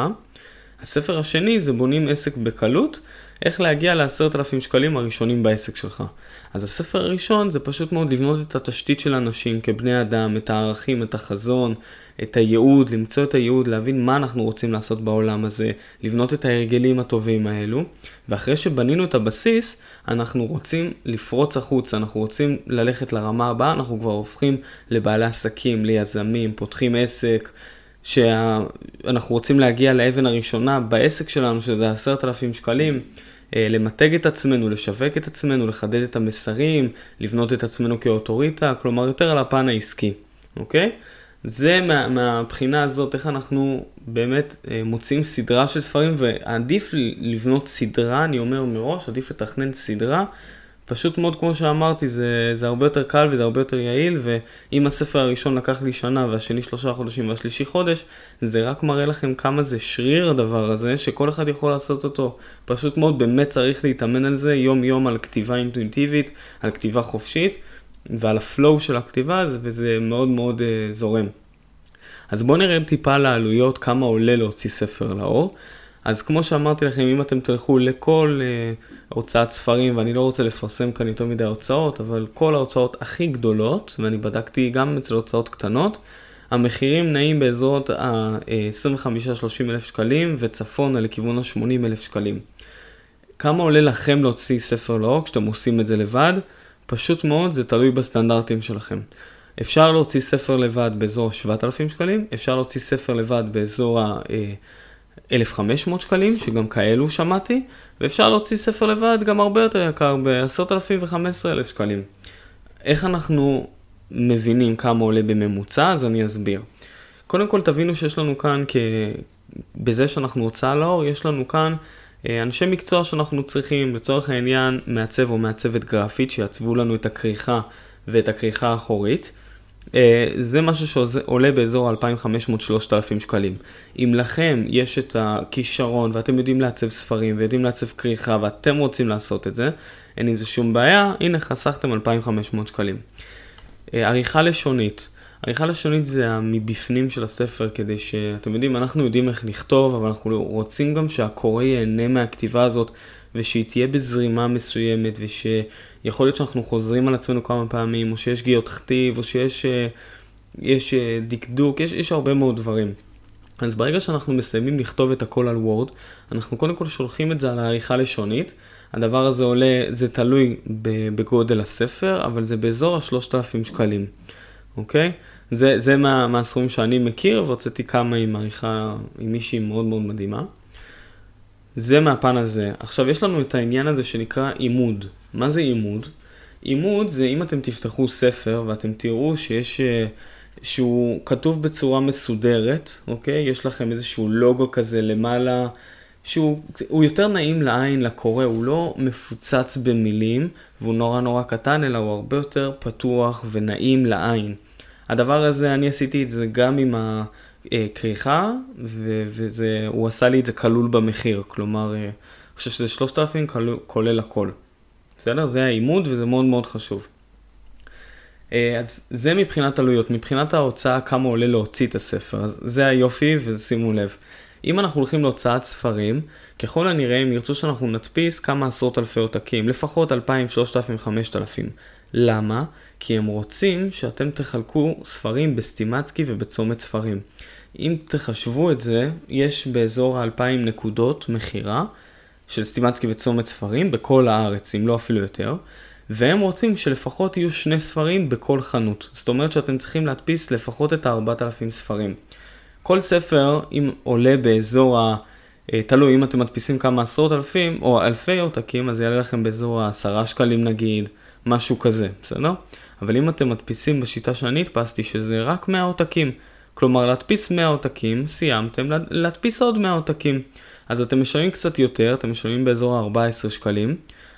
הספר 0.81 1.19
השני 1.19 1.59
זה 1.59 1.73
בונים 1.73 2.07
עסק 2.07 2.37
בקלות, 2.37 2.99
איך 3.45 3.61
להגיע 3.61 3.95
לעשרת 3.95 4.35
אלפים 4.35 4.61
שקלים 4.61 4.97
הראשונים 4.97 5.43
בעסק 5.43 5.75
שלך. 5.75 6.03
אז 6.53 6.63
הספר 6.63 6.99
הראשון 6.99 7.49
זה 7.49 7.59
פשוט 7.59 7.91
מאוד 7.91 8.13
לבנות 8.13 8.39
את 8.47 8.55
התשתית 8.55 8.99
של 8.99 9.13
אנשים 9.13 9.61
כבני 9.61 10.01
אדם, 10.01 10.37
את 10.37 10.49
הערכים, 10.49 11.03
את 11.03 11.13
החזון, 11.13 11.73
את 12.23 12.37
הייעוד, 12.37 12.89
למצוא 12.89 13.23
את 13.23 13.33
הייעוד, 13.33 13.67
להבין 13.67 14.05
מה 14.05 14.17
אנחנו 14.17 14.43
רוצים 14.43 14.71
לעשות 14.71 15.01
בעולם 15.01 15.45
הזה, 15.45 15.71
לבנות 16.03 16.33
את 16.33 16.45
ההרגלים 16.45 16.99
הטובים 16.99 17.47
האלו, 17.47 17.83
ואחרי 18.29 18.57
שבנינו 18.57 19.03
את 19.03 19.15
הבסיס, 19.15 19.81
אנחנו 20.07 20.45
רוצים 20.45 20.93
לפרוץ 21.05 21.57
החוצה, 21.57 21.97
אנחנו 21.97 22.19
רוצים 22.19 22.57
ללכת 22.67 23.13
לרמה 23.13 23.49
הבאה, 23.49 23.71
אנחנו 23.71 23.99
כבר 23.99 24.11
הופכים 24.11 24.57
לבעלי 24.89 25.25
עסקים, 25.25 25.85
ליזמים, 25.85 26.51
פותחים 26.55 26.95
עסק. 26.95 27.49
שאנחנו 28.03 29.35
רוצים 29.35 29.59
להגיע 29.59 29.93
לאבן 29.93 30.25
הראשונה 30.25 30.79
בעסק 30.79 31.29
שלנו, 31.29 31.61
שזה 31.61 31.91
עשרת 31.91 32.23
אלפים 32.23 32.53
שקלים, 32.53 32.99
אה, 33.55 33.67
למתג 33.69 34.13
את 34.15 34.25
עצמנו, 34.25 34.69
לשווק 34.69 35.17
את 35.17 35.27
עצמנו, 35.27 35.67
לחדד 35.67 36.01
את 36.01 36.15
המסרים, 36.15 36.89
לבנות 37.19 37.53
את 37.53 37.63
עצמנו 37.63 37.99
כאוטוריטה, 37.99 38.73
כלומר 38.81 39.07
יותר 39.07 39.31
על 39.31 39.37
הפן 39.37 39.69
העסקי, 39.69 40.13
אוקיי? 40.57 40.91
זה 41.43 41.81
מה, 41.81 42.07
מהבחינה 42.07 42.83
הזאת, 42.83 43.15
איך 43.15 43.27
אנחנו 43.27 43.85
באמת 44.07 44.55
אה, 44.71 44.81
מוצאים 44.85 45.23
סדרה 45.23 45.67
של 45.67 45.81
ספרים, 45.81 46.15
ועדיף 46.17 46.91
לבנות 47.17 47.67
סדרה, 47.67 48.25
אני 48.25 48.39
אומר 48.39 48.65
מראש, 48.65 49.09
עדיף 49.09 49.31
לתכנן 49.31 49.73
סדרה 49.73 50.25
פשוט 50.89 51.17
מאוד, 51.17 51.35
כמו 51.35 51.55
שאמרתי, 51.55 52.07
זה, 52.07 52.51
זה 52.53 52.67
הרבה 52.67 52.85
יותר 52.85 53.03
קל 53.03 53.27
וזה 53.31 53.43
הרבה 53.43 53.61
יותר 53.61 53.79
יעיל, 53.79 54.19
ואם 54.23 54.87
הספר 54.87 55.19
הראשון 55.19 55.55
לקח 55.55 55.81
לי 55.81 55.93
שנה 55.93 56.27
והשני 56.27 56.61
שלושה 56.61 56.93
חודשים 56.93 57.29
והשלישי 57.29 57.65
חודש, 57.65 58.05
זה 58.41 58.69
רק 58.69 58.83
מראה 58.83 59.05
לכם 59.05 59.35
כמה 59.35 59.63
זה 59.63 59.79
שריר 59.79 60.29
הדבר 60.29 60.71
הזה, 60.71 60.97
שכל 60.97 61.29
אחד 61.29 61.47
יכול 61.47 61.71
לעשות 61.71 62.03
אותו. 62.03 62.35
פשוט 62.65 62.97
מאוד, 62.97 63.19
באמת 63.19 63.49
צריך 63.49 63.83
להתאמן 63.83 64.25
על 64.25 64.35
זה 64.35 64.55
יום-יום 64.55 65.07
על 65.07 65.17
כתיבה 65.17 65.55
אינטואיטיבית, 65.55 66.31
על 66.61 66.71
כתיבה 66.71 67.01
חופשית, 67.01 67.57
ועל 68.09 68.37
הפלואו 68.37 68.79
של 68.79 68.95
הכתיבה, 68.95 69.45
וזה 69.61 69.97
מאוד 70.01 70.27
מאוד 70.27 70.59
uh, 70.61 70.93
זורם. 70.93 71.25
אז 72.29 72.43
בואו 72.43 72.57
נראה 72.57 72.83
טיפה 72.85 73.17
לעלויות, 73.17 73.77
כמה 73.77 74.05
עולה 74.05 74.35
להוציא 74.35 74.69
ספר 74.69 75.13
לאור. 75.13 75.55
אז 76.05 76.21
כמו 76.21 76.43
שאמרתי 76.43 76.85
לכם, 76.85 77.01
אם 77.01 77.21
אתם 77.21 77.39
תלכו 77.39 77.77
לכל 77.77 78.41
uh, 78.41 78.75
הוצאת 79.09 79.51
ספרים, 79.51 79.97
ואני 79.97 80.13
לא 80.13 80.21
רוצה 80.21 80.43
לפרסם 80.43 80.91
כאן 80.91 81.07
יותר 81.07 81.25
מדי 81.25 81.43
הוצאות, 81.43 81.99
אבל 81.99 82.27
כל 82.33 82.55
ההוצאות 82.55 82.97
הכי 83.01 83.27
גדולות, 83.27 83.95
ואני 83.99 84.17
בדקתי 84.17 84.69
גם 84.69 84.97
אצל 84.97 85.13
הוצאות 85.13 85.49
קטנות, 85.49 85.97
המחירים 86.51 87.13
נעים 87.13 87.39
באזורות 87.39 87.89
ה-25-30 87.89 89.69
אלף 89.69 89.85
שקלים, 89.85 90.35
וצפונה 90.39 91.01
לכיוון 91.01 91.37
ה-80 91.37 91.85
אלף 91.85 92.01
שקלים. 92.01 92.39
כמה 93.39 93.63
עולה 93.63 93.81
לכם 93.81 94.21
להוציא 94.21 94.59
ספר 94.59 94.97
לאור 94.97 95.25
כשאתם 95.25 95.45
עושים 95.45 95.79
את 95.79 95.87
זה 95.87 95.95
לבד? 95.95 96.33
פשוט 96.89 97.23
מאוד, 97.23 97.53
זה 97.53 97.63
תלוי 97.63 97.91
בסטנדרטים 97.91 98.61
שלכם. 98.61 98.99
אפשר 99.61 99.91
להוציא 99.91 100.21
ספר 100.21 100.57
לבד 100.57 100.91
באזור 100.97 101.29
ה-7,000 101.29 101.89
שקלים, 101.89 102.25
אפשר 102.33 102.55
להוציא 102.55 102.81
ספר 102.81 103.13
לבד 103.13 103.43
באזור 103.51 103.99
ה... 103.99 104.19
1,500 105.31 106.01
שקלים, 106.01 106.37
שגם 106.37 106.67
כאלו 106.67 107.09
שמעתי, 107.09 107.65
ואפשר 108.01 108.29
להוציא 108.29 108.57
ספר 108.57 108.85
לבד 108.85 109.17
גם 109.25 109.39
הרבה 109.39 109.61
יותר 109.61 109.89
יקר, 109.89 110.15
ב-10,000 110.23 110.73
ו-15,000 111.01 111.63
שקלים. 111.63 112.01
איך 112.83 113.05
אנחנו 113.05 113.67
מבינים 114.11 114.75
כמה 114.75 115.03
עולה 115.03 115.21
בממוצע? 115.21 115.91
אז 115.91 116.05
אני 116.05 116.25
אסביר. 116.25 116.61
קודם 117.27 117.47
כל 117.47 117.61
תבינו 117.61 117.95
שיש 117.95 118.17
לנו 118.17 118.37
כאן, 118.37 118.63
כ... 118.67 118.75
בזה 119.75 120.07
שאנחנו 120.07 120.43
הוצאה 120.43 120.75
לאור, 120.75 121.05
יש 121.05 121.25
לנו 121.25 121.47
כאן 121.47 121.73
אה, 121.73 121.77
אנשי 122.25 122.65
מקצוע 122.65 123.03
שאנחנו 123.03 123.43
צריכים, 123.43 123.95
לצורך 123.95 124.29
העניין 124.29 124.79
מעצב 124.87 125.29
או 125.29 125.37
מעצבת 125.37 125.83
גרפית, 125.83 126.31
שיעצבו 126.31 126.75
לנו 126.75 126.95
את 126.95 127.05
הכריכה 127.05 127.61
ואת 128.07 128.27
הכריכה 128.27 128.67
האחורית. 128.67 129.31
אה, 129.95 130.27
זה 130.35 130.61
משהו 130.61 130.87
שעולה 130.87 131.51
באזור 131.51 131.91
2,500-3,000 131.91 133.19
שקלים. 133.19 133.55
אם 133.99 134.13
לכם 134.15 134.63
יש 134.67 134.99
את 134.99 135.15
הכישרון 135.19 136.11
ואתם 136.13 136.37
יודעים 136.37 136.61
לעצב 136.61 136.89
ספרים 136.89 137.37
ויודעים 137.37 137.63
לעצב 137.63 137.85
כריכה 137.85 138.37
ואתם 138.41 138.77
רוצים 138.77 139.09
לעשות 139.09 139.47
את 139.47 139.55
זה, 139.55 139.69
אין 140.17 140.27
עם 140.27 140.35
זה 140.35 140.45
שום 140.45 140.73
בעיה, 140.73 141.13
הנה 141.19 141.39
חסכתם 141.39 141.93
2,500 141.93 142.67
שקלים. 142.67 142.97
אה, 143.93 144.07
עריכה 144.07 144.41
לשונית. 144.41 145.09
עריכה 145.45 145.65
לשונית 145.65 146.05
זה 146.05 146.29
המבפנים 146.29 147.09
של 147.09 147.23
הספר 147.23 147.69
כדי 147.69 147.97
שאתם 147.97 148.53
יודעים, 148.53 148.77
אנחנו 148.77 149.03
יודעים 149.03 149.29
איך 149.29 149.45
לכתוב, 149.45 149.95
אבל 149.95 150.07
אנחנו 150.07 150.43
רוצים 150.43 150.93
גם 150.93 151.09
שהקורא 151.09 151.63
ייהנה 151.63 152.07
מהכתיבה 152.07 152.63
הזאת 152.63 152.91
ושהיא 153.35 153.65
תהיה 153.65 153.87
בזרימה 153.87 154.47
מסוימת 154.47 155.17
וש... 155.21 155.47
יכול 156.03 156.27
להיות 156.27 156.35
שאנחנו 156.35 156.63
חוזרים 156.63 157.07
על 157.07 157.13
עצמנו 157.13 157.43
כמה 157.43 157.67
פעמים, 157.67 158.11
או 158.11 158.17
שיש 158.17 158.43
גיאות 158.43 158.69
כתיב, 158.69 159.17
או 159.17 159.23
שיש 159.23 159.65
אה, 159.65 159.87
יש 160.59 160.93
אה, 160.93 161.19
דקדוק, 161.27 161.79
יש, 161.79 161.91
יש 161.91 162.11
הרבה 162.11 162.33
מאוד 162.33 162.57
דברים. 162.57 162.93
אז 163.59 163.75
ברגע 163.75 163.99
שאנחנו 163.99 164.33
מסיימים 164.33 164.79
לכתוב 164.79 165.11
את 165.11 165.21
הכל 165.21 165.47
על 165.47 165.57
וורד, 165.57 165.89
אנחנו 166.31 166.57
קודם 166.57 166.75
כל 166.75 166.85
שולחים 166.85 167.31
את 167.31 167.39
זה 167.39 167.51
על 167.51 167.59
העריכה 167.59 167.97
לשונית. 167.97 168.53
הדבר 168.93 169.25
הזה 169.25 169.43
עולה, 169.43 169.85
זה 169.89 170.09
תלוי 170.09 170.57
בגודל 171.15 171.59
הספר, 171.59 172.25
אבל 172.25 172.43
זה 172.43 172.57
באזור 172.57 172.95
ה-3,000 172.95 173.63
שקלים, 173.63 174.05
אוקיי? 174.77 175.11
זה, 175.51 175.79
זה 175.79 175.97
מה, 175.97 176.27
מהסכומים 176.27 176.69
שאני 176.69 176.99
מכיר, 176.99 177.43
והוצאתי 177.43 177.83
כמה 177.83 178.15
עם 178.15 178.35
עריכה, 178.35 178.95
עם 179.19 179.31
מישהי 179.31 179.59
מאוד 179.59 179.85
מאוד 179.85 180.01
מדהימה. 180.01 180.43
זה 181.75 181.99
מהפן 181.99 182.37
הזה. 182.37 182.71
עכשיו, 182.79 183.09
יש 183.09 183.23
לנו 183.23 183.41
את 183.41 183.55
העניין 183.55 183.87
הזה 183.87 184.03
שנקרא 184.03 184.51
עימוד. 184.57 185.05
מה 185.33 185.49
זה 185.49 185.59
עימוד? 185.59 186.07
עימוד 186.61 187.09
זה 187.09 187.25
אם 187.25 187.43
אתם 187.43 187.61
תפתחו 187.61 188.07
ספר 188.07 188.63
ואתם 188.67 188.93
תראו 188.93 189.37
שיש, 189.37 189.81
אה, 189.81 190.05
שהוא 190.61 191.19
כתוב 191.25 191.61
בצורה 191.61 191.99
מסודרת, 191.99 192.91
אוקיי? 193.07 193.49
יש 193.49 193.65
לכם 193.65 193.91
איזשהו 193.91 194.29
לוגו 194.29 194.71
כזה 194.71 195.01
למעלה, 195.01 195.67
שהוא 196.23 197.03
יותר 197.03 197.27
נעים 197.27 197.61
לעין 197.61 198.01
לקורא, 198.01 198.43
הוא 198.43 198.63
לא 198.63 198.93
מפוצץ 198.97 199.77
במילים 199.77 200.47
והוא 200.81 200.93
נורא 200.93 201.21
נורא 201.21 201.43
קטן, 201.43 201.83
אלא 201.83 201.97
הוא 201.97 202.11
הרבה 202.11 202.37
יותר 202.37 202.71
פתוח 202.79 203.45
ונעים 203.51 204.05
לעין. 204.05 204.55
הדבר 205.09 205.43
הזה, 205.43 205.73
אני 205.73 205.89
עשיתי 205.89 206.23
את 206.23 206.31
זה 206.31 206.45
גם 206.45 206.77
עם 206.77 206.95
הכריכה, 207.71 208.51
והוא 208.77 210.07
עשה 210.07 210.29
לי 210.29 210.39
את 210.39 210.45
זה 210.45 210.51
כלול 210.51 210.87
במחיר, 210.87 211.43
כלומר, 211.47 211.95
אה, 211.95 211.99
אני 211.99 212.11
חושב 212.55 212.71
שזה 212.71 212.87
3,000 212.87 213.47
כולל 213.87 214.19
הכל. 214.19 214.49
בסדר? 215.17 215.45
זה 215.45 215.63
העימוד 215.63 216.07
וזה 216.07 216.25
מאוד 216.25 216.45
מאוד 216.45 216.65
חשוב. 216.65 217.07
אה, 218.53 218.79
אז 218.79 219.07
זה 219.09 219.33
מבחינת 219.33 219.79
עלויות, 219.79 220.11
מבחינת 220.11 220.53
ההוצאה 220.53 221.01
כמה 221.01 221.29
עולה 221.29 221.47
להוציא 221.47 221.87
את 221.87 221.95
הספר, 221.95 222.43
אז 222.43 222.59
זה 222.61 222.85
היופי 222.85 223.35
ושימו 223.43 223.93
לב. 223.93 224.15
אם 224.65 224.79
אנחנו 224.79 225.01
הולכים 225.01 225.21
להוצאת 225.21 225.63
ספרים, 225.63 226.21
ככל 226.59 226.87
הנראה 226.87 227.21
הם 227.21 227.33
ירצו 227.33 227.55
שאנחנו 227.55 227.87
נדפיס 227.87 228.39
כמה 228.39 228.67
עשרות 228.67 228.97
אלפי 228.97 229.19
עותקים, 229.19 229.69
לפחות 229.69 230.11
2,000, 230.11 230.49
3,000, 230.49 230.97
5,000. 230.97 231.69
למה? 232.13 232.63
כי 232.99 233.17
הם 233.17 233.25
רוצים 233.25 233.91
שאתם 233.91 234.31
תחלקו 234.31 234.95
ספרים 235.03 235.55
בסטימצקי 235.55 236.23
ובצומת 236.27 236.79
ספרים. 236.79 237.19
אם 237.79 237.95
תחשבו 238.07 238.71
את 238.71 238.81
זה, 238.81 239.09
יש 239.29 239.67
באזור 239.67 240.17
ה-2,000 240.19 240.41
נקודות 240.41 241.29
מכירה 241.29 241.81
של 242.47 242.63
סטימצקי 242.63 243.07
וצומת 243.07 243.45
ספרים 243.45 243.91
בכל 243.91 244.27
הארץ, 244.27 244.75
אם 244.75 244.87
לא 244.87 244.95
אפילו 244.95 245.19
יותר, 245.19 245.55
והם 246.09 246.39
רוצים 246.39 246.77
שלפחות 246.77 247.37
יהיו 247.37 247.51
שני 247.51 247.79
ספרים 247.79 248.29
בכל 248.29 248.61
חנות. 248.61 249.09
זאת 249.13 249.27
אומרת 249.27 249.51
שאתם 249.51 249.77
צריכים 249.77 250.05
להדפיס 250.05 250.51
לפחות 250.51 250.93
את 250.93 251.05
ה-4,000 251.05 251.69
ספרים. 251.69 252.13
כל 252.83 252.99
ספר, 252.99 253.61
אם 253.71 253.91
עולה 254.03 254.37
באזור 254.37 254.99
ה... 254.99 255.17
אה, 255.73 255.81
תלוי, 255.83 256.15
אם 256.15 256.23
אתם 256.23 256.39
מדפיסים 256.39 256.79
כמה 256.79 257.01
עשרות 257.01 257.31
אלפים 257.31 257.79
או 257.81 258.01
אלפי 258.01 258.39
עותקים, 258.39 258.89
אז 258.89 258.99
יעלה 258.99 259.19
לכם 259.19 259.43
באזור 259.43 259.81
ה-10 259.81 260.25
שקלים 260.25 260.63
נגיד, 260.63 261.09
משהו 261.45 261.79
כזה, 261.79 262.07
בסדר? 262.23 262.53
אבל 263.01 263.17
אם 263.17 263.29
אתם 263.29 263.49
מדפיסים 263.49 264.01
בשיטה 264.01 264.33
שאני 264.33 264.61
הדפסתי, 264.61 265.03
שזה 265.03 265.41
רק 265.41 265.67
100 265.67 265.81
עותקים, 265.81 266.31
כלומר 266.73 267.05
להדפיס 267.05 267.51
100 267.51 267.67
עותקים, 267.67 268.27
סיימתם 268.27 268.87
להדפיס 269.09 269.61
עוד 269.61 269.77
100 269.77 269.91
עותקים. 269.91 270.41
אז 270.89 271.01
אתם 271.01 271.21
משלמים 271.21 271.51
קצת 271.51 271.79
יותר, 271.79 272.13
אתם 272.13 272.31
משלמים 272.31 272.65
באזור 272.65 272.97
ה-14 272.97 273.49
שקלים, 273.49 273.95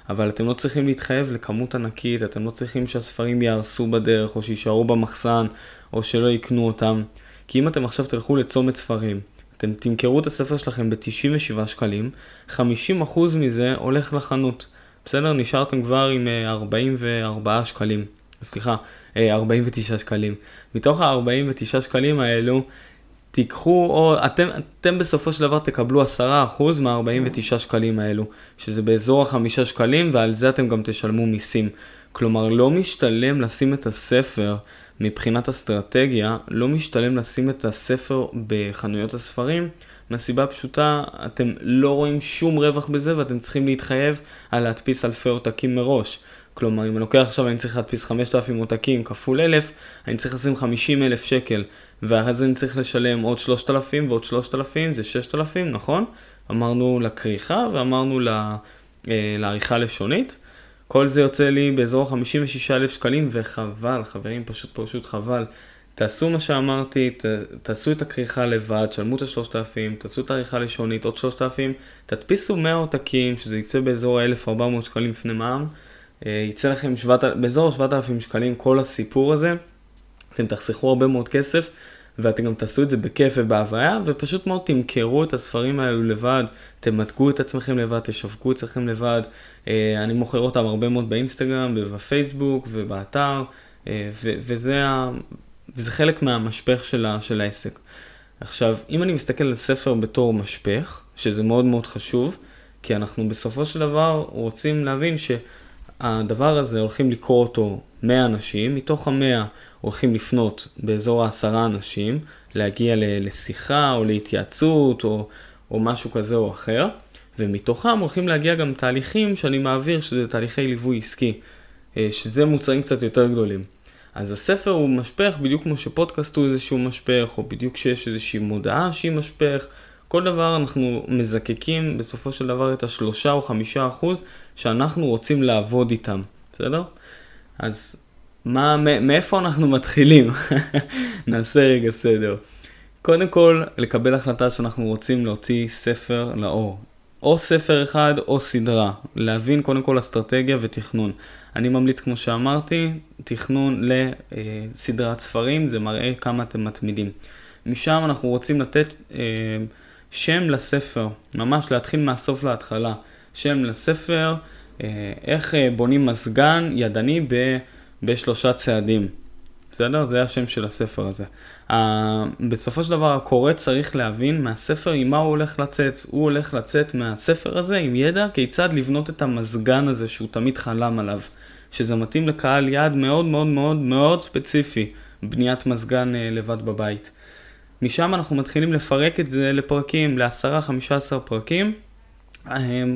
אבל 0.10 0.30
אתם 0.30 0.46
לא 0.46 0.54
צריכים 0.54 0.88
להתחייב 0.88 1.32
לכמות 1.32 1.76
ענקית, 1.76 2.24
אתם 2.24 2.46
לא 2.46 2.52
צריכים 2.52 2.88
שהספרים 2.88 3.42
יהרסו 3.42 3.88
בדרך, 3.88 4.36
או 4.36 4.42
שיישארו 4.42 4.86
במחסן, 4.86 5.48
או 5.94 6.04
שלא 6.04 6.28
יקנו 6.28 6.68
אותם. 6.68 7.04
כי 7.48 7.60
אם 7.60 7.68
אתם 7.68 7.86
עכשיו 7.86 8.06
תלכו 8.06 8.36
לצומת 8.36 8.76
ספרים, 8.76 9.20
אתם 9.58 9.74
תמכרו 9.74 10.20
את 10.20 10.28
הספר 10.28 10.58
שלכם 10.58 10.90
ב-97 10.90 11.68
שקלים, 11.68 12.10
50% 12.50 12.60
מזה 13.36 13.74
הולך 13.78 14.14
לחנות. 14.14 14.66
בסדר? 15.06 15.34
נשארתם 15.34 15.84
כבר 15.84 16.08
עם 16.08 16.28
44 16.46 17.58
אה, 17.58 17.66
שקלים. 17.66 18.06
סליחה, 18.44 18.76
49 19.18 19.94
אה, 19.94 20.00
שקלים. 20.00 20.36
מתוך 20.76 21.02
ה-49 21.02 21.82
שקלים 21.82 22.20
האלו, 22.20 22.64
תיקחו, 23.32 23.88
או 23.90 24.26
אתם, 24.26 24.50
אתם 24.82 24.98
בסופו 24.98 25.34
של 25.34 25.42
דבר 25.42 25.60
תקבלו 25.60 26.04
10% 26.04 26.08
מה-49 26.82 27.60
שקלים 27.60 28.00
האלו, 28.00 28.26
שזה 28.58 28.82
באזור 28.82 29.22
ה-5 29.22 29.66
שקלים, 29.66 30.10
ועל 30.14 30.34
זה 30.34 30.50
אתם 30.50 30.68
גם 30.68 30.82
תשלמו 30.84 31.26
מיסים. 31.26 31.70
כלומר, 32.12 32.50
לא 32.50 32.70
משתלם 32.70 33.42
לשים 33.42 33.74
את 33.74 33.86
הספר, 33.86 34.56
מבחינת 35.00 35.50
אסטרטגיה, 35.50 36.38
לא 36.48 36.68
משתלם 36.68 37.18
לשים 37.18 37.50
את 37.50 37.66
הספר 37.66 38.26
בחנויות 38.48 39.14
הספרים, 39.14 39.70
מהסיבה 40.12 40.44
הפשוטה, 40.44 41.04
אתם 41.26 41.54
לא 41.62 41.96
רואים 41.96 42.22
שום 42.22 42.58
רווח 42.58 42.88
בזה 42.88 43.18
ואתם 43.18 43.40
צריכים 43.40 43.66
להתחייב 43.66 44.22
על 44.52 44.64
להדפיס 44.64 45.06
אלפי 45.06 45.30
עותקים 45.30 45.76
מראש. 45.76 46.20
כלומר, 46.54 46.88
אם 46.88 46.92
אני 46.92 47.00
לוקח 47.00 47.26
עכשיו, 47.28 47.48
אני 47.48 47.58
צריך 47.58 47.76
להדפיס 47.76 48.06
5,000 48.06 48.58
עותקים 48.58 49.04
כפול 49.04 49.42
1,000, 49.42 49.72
אני 50.08 50.18
צריך 50.18 50.34
לשים 50.36 50.56
50,000 50.56 51.24
שקל, 51.24 51.64
ואז 52.04 52.44
אני 52.44 52.54
צריך 52.54 52.78
לשלם 52.78 53.22
עוד 53.22 53.40
3,000 53.40 54.10
ועוד 54.10 54.24
3,000, 54.24 54.94
זה 54.94 55.04
6,000, 55.04 55.72
נכון? 55.72 56.06
אמרנו 56.52 57.00
לכריכה 57.00 57.68
ואמרנו 57.74 58.20
אה, 58.30 59.36
לעריכה 59.40 59.78
לשונית. 59.78 60.46
כל 60.88 61.08
זה 61.08 61.22
יוצא 61.22 61.50
לי 61.50 61.72
באזור 61.72 62.10
56,000 62.10 62.92
שקלים, 62.92 63.30
וחבל, 63.32 64.04
חברים, 64.04 64.44
פשוט 64.46 64.80
פשוט 64.80 65.06
חבל. 65.06 65.46
תעשו 65.96 66.30
מה 66.30 66.40
שאמרתי, 66.40 67.10
ת, 67.10 67.26
תעשו 67.64 67.92
את 67.92 68.02
הכריכה 68.02 68.46
לבד, 68.46 68.88
שלמו 68.92 69.16
את 69.16 69.22
ה-3,000, 69.22 69.96
תעשו 70.00 70.22
את 70.22 70.32
העריכה 70.32 70.60
לשונית, 70.60 71.06
עוד 71.06 71.18
3,000, 71.18 71.74
תדפיסו 72.06 72.56
100 72.56 72.74
עותקים, 72.74 73.38
שזה 73.38 73.58
יצא 73.58 73.80
באזור 73.80 74.20
ה-1,400 74.20 74.84
שקלים 74.84 75.10
לפני 75.10 75.34
מע"מ, 75.34 75.68
אה, 76.26 76.46
יצא 76.50 76.72
לכם 76.72 76.98
7, 76.98 77.18
באזור 77.36 77.72
7,000 77.72 78.22
שקלים 78.22 78.56
כל 78.56 78.80
הסיפור 78.80 79.34
הזה, 79.34 79.54
אתם 80.34 80.46
תחסכו 80.46 80.90
הרבה 80.90 81.08
מאוד 81.08 81.30
כסף, 81.30 81.70
ואתם 82.20 82.44
גם 82.44 82.54
תעשו 82.54 82.84
את 82.84 82.90
זה 82.90 82.98
בכיף 82.98 83.34
ובהוויה, 83.38 84.00
ופשוט 84.06 84.48
מאוד 84.48 84.62
תמכרו 84.66 85.24
את 85.24 85.34
הספרים 85.34 85.80
האלו 85.80 86.04
לבד, 86.04 86.44
תמתגו 86.80 87.30
את 87.30 87.40
עצמכם 87.40 87.78
לבד, 87.78 88.00
תשווקו 88.00 88.52
את 88.52 88.58
עצמכם 88.58 88.88
לבד. 88.88 89.22
אה, 89.68 90.04
אני 90.04 90.14
מוכר 90.14 90.40
אותם 90.40 90.66
הרבה 90.66 90.90
מאוד 90.90 91.10
באינסטגרם 91.10 91.74
ובפייסבוק 91.78 92.68
ובאתר, 92.72 93.44
אה, 93.88 94.10
וזה, 94.22 94.86
ה... 94.86 95.12
וזה 95.76 95.92
חלק 95.92 96.22
מהמשפך 96.22 96.86
של, 96.86 97.06
ה... 97.06 97.22
של 97.22 97.42
העסק. 97.42 97.80
עכשיו, 98.42 98.78
אם 98.90 99.04
אני 99.04 99.14
מסתכל 99.14 99.44
על 99.44 99.56
ספר 99.56 99.94
בתור 99.94 100.34
משפך, 100.34 101.02
שזה 101.16 101.44
מאוד 101.44 101.66
מאוד 101.66 101.88
חשוב, 101.88 102.38
כי 102.84 102.96
אנחנו 102.96 103.30
בסופו 103.30 103.66
של 103.66 103.80
דבר 103.80 104.26
רוצים 104.30 104.86
להבין 104.86 105.16
שהדבר 105.18 106.58
הזה 106.58 106.80
הולכים 106.80 107.12
לקרוא 107.12 107.44
אותו 107.44 107.82
100 108.04 108.26
אנשים, 108.26 108.76
מתוך 108.76 109.08
המאה 109.08 109.46
הולכים 109.82 110.16
לפנות 110.16 110.68
באזור 110.78 111.24
העשרה 111.24 111.66
אנשים, 111.66 112.20
להגיע 112.56 112.96
לשיחה 112.98 113.92
או 113.92 114.04
להתייעצות 114.04 115.04
או, 115.04 115.28
או 115.72 115.80
משהו 115.80 116.12
כזה 116.12 116.36
או 116.36 116.52
אחר, 116.52 116.88
ומתוכם 117.40 118.00
הולכים 118.00 118.28
להגיע 118.28 118.56
גם 118.56 118.74
תהליכים 118.74 119.36
שאני 119.36 119.58
מעביר, 119.58 120.02
שזה 120.02 120.28
תהליכי 120.28 120.68
ליווי 120.68 120.98
עסקי, 120.98 121.40
אה, 121.98 122.08
שזה 122.12 122.46
מוצרים 122.46 122.82
קצת 122.82 123.02
יותר 123.02 123.28
גדולים. 123.28 123.64
אז 124.16 124.32
הספר 124.32 124.72
הוא 124.72 124.90
משפך 124.90 125.38
בדיוק 125.42 125.64
כמו 125.64 125.78
שפודקאסט 125.78 126.36
הוא 126.36 126.46
איזשהו 126.46 126.78
משפך, 126.78 127.30
או 127.38 127.44
בדיוק 127.44 127.78
שיש 127.78 128.08
איזושהי 128.08 128.40
מודעה 128.40 128.92
שהיא 128.92 129.12
משפך. 129.12 129.66
כל 130.08 130.24
דבר 130.24 130.56
אנחנו 130.56 131.06
מזקקים 131.08 131.98
בסופו 131.98 132.32
של 132.32 132.48
דבר 132.48 132.74
את 132.74 132.84
השלושה 132.84 133.32
או 133.32 133.42
חמישה 133.42 133.88
אחוז 133.88 134.24
שאנחנו 134.56 135.06
רוצים 135.06 135.44
לעבוד 135.44 135.92
איתם, 135.92 136.22
בסדר? 136.54 136.84
אז 137.60 137.96
מה, 138.46 138.78
מאיפה 138.78 139.40
אנחנו 139.40 139.68
מתחילים? 139.68 140.32
נעשה 141.28 141.60
רגע 141.60 141.92
סדר. 141.92 142.36
קודם 143.02 143.28
כל, 143.28 143.64
לקבל 143.78 144.14
החלטה 144.14 144.50
שאנחנו 144.50 144.86
רוצים 144.86 145.26
להוציא 145.26 145.68
ספר 145.68 146.34
לאור. 146.36 146.80
או 147.24 147.38
ספר 147.38 147.84
אחד 147.84 148.14
או 148.28 148.40
סדרה. 148.40 148.94
להבין 149.16 149.62
קודם 149.62 149.82
כל 149.82 150.00
אסטרטגיה 150.00 150.58
ותכנון. 150.62 151.12
אני 151.56 151.70
ממליץ, 151.70 152.00
כמו 152.00 152.18
שאמרתי, 152.18 152.92
תכנון 153.24 153.84
לסדרת 153.84 155.20
ספרים, 155.20 155.68
זה 155.68 155.80
מראה 155.80 156.14
כמה 156.22 156.44
אתם 156.44 156.64
מתמידים. 156.64 157.12
משם 157.66 158.02
אנחנו 158.06 158.30
רוצים 158.30 158.62
לתת 158.62 158.94
אה, 159.14 159.20
שם 160.12 160.44
לספר, 160.50 161.08
ממש 161.36 161.72
להתחיל 161.72 162.00
מהסוף 162.00 162.44
להתחלה. 162.44 162.94
שם 163.34 163.64
לספר, 163.64 164.36
אה, 164.84 165.14
איך 165.28 165.56
אה, 165.56 165.70
בונים 165.76 166.06
מזגן 166.06 166.72
ידני 166.76 167.22
ב... 167.22 167.58
בשלושה 168.04 168.54
צעדים. 168.54 169.08
בסדר? 169.72 170.06
זה 170.06 170.22
השם 170.22 170.48
של 170.48 170.66
הספר 170.66 171.08
הזה. 171.08 171.26
Uh, 171.72 171.74
בסופו 172.40 172.84
של 172.84 172.92
דבר 172.92 173.16
הקורא 173.16 173.54
צריך 173.54 173.96
להבין 173.96 174.42
מהספר 174.42 174.92
עם 174.92 175.10
מה 175.10 175.18
הוא 175.18 175.30
הולך 175.30 175.60
לצאת. 175.60 175.96
הוא 176.08 176.24
הולך 176.24 176.54
לצאת 176.54 176.94
מהספר 176.96 177.58
הזה 177.58 177.78
עם 177.78 177.96
ידע 177.96 178.28
כיצד 178.34 178.74
לבנות 178.74 179.10
את 179.10 179.22
המזגן 179.22 179.88
הזה 179.88 180.08
שהוא 180.08 180.28
תמיד 180.32 180.58
חלם 180.58 181.00
עליו. 181.00 181.20
שזה 181.72 181.96
מתאים 181.96 182.28
לקהל 182.28 182.70
יעד 182.70 182.96
מאוד 182.96 183.26
מאוד 183.26 183.48
מאוד 183.48 183.78
מאוד 183.78 184.22
ספציפי, 184.22 184.92
בניית 185.24 185.66
מזגן 185.66 186.14
uh, 186.16 186.18
לבד 186.36 186.62
בבית. 186.62 187.12
משם 187.82 188.14
אנחנו 188.14 188.36
מתחילים 188.36 188.74
לפרק 188.74 189.20
את 189.20 189.30
זה 189.30 189.52
לפרקים, 189.52 190.18
ל-10-15 190.18 191.20
פרקים. 191.26 191.74
Uh, 192.46 192.50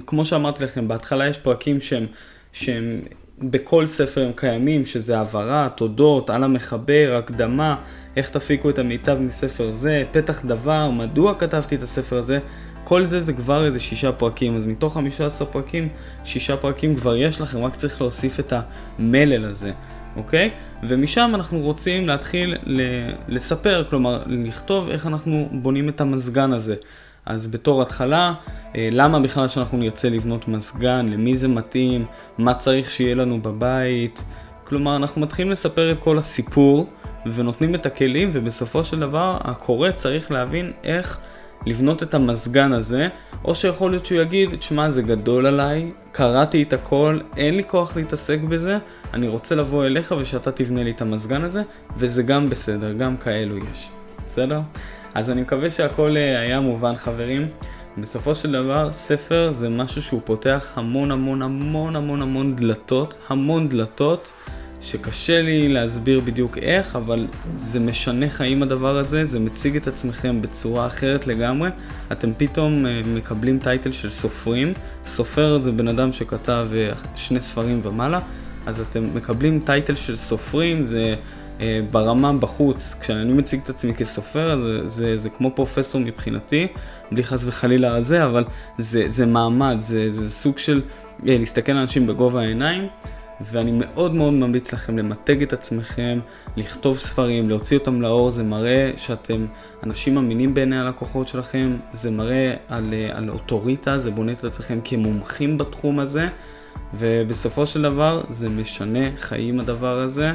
כמו 0.06 0.26
שאמרתי 0.26 0.64
לכם, 0.64 0.88
בהתחלה 0.88 1.28
יש 1.28 1.38
פרקים 1.38 1.82
שהם, 1.82 2.06
שהם 2.54 3.02
בכל 3.40 3.86
ספר 3.88 4.26
הם 4.26 4.32
קיימים, 4.36 4.86
שזה 4.86 5.20
הבהרה, 5.20 5.70
תודות, 5.76 6.30
על 6.30 6.44
המחבר, 6.44 7.16
הקדמה, 7.24 7.76
איך 8.17 8.30
תפיקו 8.30 8.69
את 8.69 8.80
המיטב 8.80 9.17
מספר 9.21 9.71
זה, 9.71 10.04
פתח 10.12 10.45
דבר, 10.45 10.89
מדוע 10.89 11.34
כתבתי 11.39 11.75
את 11.75 11.82
הספר 11.82 12.17
הזה, 12.17 12.39
כל 12.84 13.06
זה 13.06 13.21
זה 13.21 13.34
כבר 13.34 13.65
איזה 13.65 13.80
שישה 13.80 14.12
פרקים, 14.12 14.58
אז 14.58 14.65
מתוך 14.65 14.93
חמישה 14.93 15.25
עשר 15.25 15.45
פרקים, 15.45 15.89
שישה 16.23 16.58
פרקים 16.58 16.95
כבר 16.95 17.15
יש 17.15 17.41
לכם, 17.41 17.63
רק 17.63 17.75
צריך 17.75 18.01
להוסיף 18.01 18.39
את 18.39 18.54
המלל 18.99 19.45
הזה, 19.45 19.71
אוקיי? 20.15 20.51
ומשם 20.84 21.32
אנחנו 21.34 21.60
רוצים 21.60 22.08
להתחיל 22.08 22.56
לספר, 23.28 23.84
כלומר, 23.89 24.23
לכתוב 24.28 24.89
איך 24.89 25.08
אנחנו 25.08 25.49
בונים 25.51 25.89
את 25.89 26.01
המזגן 26.01 26.54
הזה. 26.54 26.75
אז 27.25 27.47
בתור 27.47 27.82
התחלה, 27.82 28.34
אה, 28.75 28.89
למה 28.91 29.19
בכלל 29.19 29.47
שאנחנו 29.47 29.78
נרצה 29.78 30.10
לבנות 30.10 30.47
מזגן, 30.47 31.06
למי 31.10 31.38
זה 31.38 31.47
מתאים, 31.47 32.06
מה 32.38 32.54
צריך 32.54 32.91
שיהיה 32.91 33.15
לנו 33.15 33.41
בבית. 33.41 34.23
כלומר, 34.63 34.95
אנחנו 34.95 35.21
מתחילים 35.21 35.51
לספר 35.51 35.91
את 35.91 35.99
כל 35.99 36.17
הסיפור 36.17 36.88
ונותנים 37.34 37.76
את 37.76 37.86
הכלים, 37.86 38.30
ובסופו 38.34 38.84
של 38.84 39.00
דבר 39.00 39.38
הקורא 39.42 39.92
צריך 39.92 40.32
להבין 40.32 40.72
איך 40.84 41.18
לבנות 41.66 42.04
את 42.04 42.14
המזגן 42.14 42.74
הזה, 42.74 43.08
או 43.46 43.56
שיכול 43.56 43.92
להיות 43.92 44.06
שהוא 44.06 44.22
יגיד, 44.22 44.56
תשמע, 44.56 44.90
זה 44.90 45.02
גדול 45.02 45.46
עליי, 45.46 45.92
קראתי 46.12 46.64
את 46.64 46.74
הכל, 46.74 47.20
אין 47.38 47.58
לי 47.58 47.64
כוח 47.68 47.98
להתעסק 47.98 48.40
בזה, 48.40 48.78
אני 49.14 49.28
רוצה 49.28 49.56
לבוא 49.56 49.86
אליך 49.86 50.16
ושאתה 50.20 50.52
תבנה 50.52 50.84
לי 50.84 50.92
את 50.92 51.02
המזגן 51.02 51.44
הזה, 51.44 51.62
וזה 51.98 52.24
גם 52.24 52.50
בסדר, 52.50 52.94
גם 52.94 53.18
כאלו 53.18 53.58
יש. 53.58 53.90
בסדר? 54.28 54.62
אז 55.14 55.30
אני 55.30 55.42
מקווה 55.42 55.70
שהכל 55.70 56.18
אה, 56.18 56.40
היה 56.40 56.60
מובן 56.60 56.96
חברים. 56.96 57.48
בסופו 57.98 58.36
של 58.36 58.52
דבר 58.52 58.94
ספר 58.94 59.52
זה 59.52 59.70
משהו 59.70 60.02
שהוא 60.02 60.22
פותח 60.26 60.72
המון 60.76 61.12
המון 61.12 61.42
המון 61.42 61.96
המון 61.96 62.22
המון 62.22 62.56
דלתות, 62.56 63.18
המון 63.30 63.70
דלתות 63.70 64.34
שקשה 64.86 65.41
לי 65.41 65.69
להסביר 65.69 66.19
בדיוק 66.19 66.58
איך, 66.58 66.95
אבל 66.95 67.28
זה 67.56 67.80
משנה 67.80 68.30
חיים 68.30 68.63
הדבר 68.63 68.98
הזה, 68.98 69.26
זה 69.26 69.39
מציג 69.39 69.76
את 69.76 69.88
עצמכם 69.88 70.41
בצורה 70.41 70.88
אחרת 70.88 71.28
לגמרי. 71.28 71.69
אתם 72.12 72.34
פתאום 72.34 72.86
אה, 72.86 73.02
מקבלים 73.15 73.60
טייטל 73.60 73.91
של 73.91 74.10
סופרים, 74.10 74.74
סופר 75.08 75.62
זה 75.62 75.71
בן 75.71 75.88
אדם 75.88 76.12
שכתב 76.12 76.67
אה, 76.76 76.89
שני 77.15 77.41
ספרים 77.41 77.82
ומעלה, 77.84 78.19
אז 78.65 78.80
אתם 78.80 79.15
מקבלים 79.15 79.60
טייטל 79.60 79.95
של 79.95 80.15
סופרים, 80.15 80.84
זה... 80.84 81.15
אה, 81.62 81.80
ברמה 81.91 82.34
בחוץ, 82.34 82.95
כשאני 83.02 83.34
מציג 83.34 83.60
את 83.63 83.69
עצמי 83.69 83.93
כסופר, 83.93 84.58
זה, 84.58 84.88
זה, 84.88 85.17
זה 85.17 85.30
כמו 85.30 85.52
פרופסור 85.56 86.02
מבחינתי, 86.02 86.67
בלי 87.12 87.24
חס 87.24 87.43
וחלילה 87.45 87.95
הזה, 87.95 88.26
אבל 88.26 88.43
זה, 88.78 89.04
זה 89.08 89.26
מעמד, 89.26 89.76
זה, 89.80 90.10
זה 90.10 90.30
סוג 90.30 90.58
של 90.58 90.82
להסתכל 91.24 91.71
על 91.71 91.78
אנשים 91.78 92.08
בגובה 92.08 92.41
העיניים, 92.41 92.88
ואני 93.41 93.71
מאוד 93.71 94.13
מאוד 94.13 94.34
ממליץ 94.34 94.74
לכם 94.74 94.98
למתג 94.98 95.41
את 95.41 95.54
עצמכם, 95.54 96.19
לכתוב 96.58 96.98
ספרים, 96.98 97.50
להוציא 97.50 97.78
אותם 97.78 98.02
לאור, 98.02 98.32
זה 98.32 98.43
מראה 98.43 98.91
שאתם 98.98 99.45
אנשים 99.84 100.17
אמינים 100.17 100.54
בעיני 100.54 100.80
הלקוחות 100.80 101.28
שלכם, 101.28 101.78
זה 101.93 102.12
מראה 102.12 102.54
על, 102.67 102.93
אה, 102.93 103.17
על 103.17 103.30
אוטוריטה, 103.30 103.98
זה 103.98 104.12
בונה 104.12 104.32
את 104.32 104.43
עצמכם 104.43 104.80
כמומחים 104.84 105.58
בתחום 105.58 106.00
הזה, 106.00 106.28
ובסופו 106.93 107.65
של 107.65 107.82
דבר 107.82 108.24
זה 108.30 108.50
משנה 108.50 109.17
חיים 109.17 109.60
הדבר 109.60 110.00
הזה. 110.00 110.32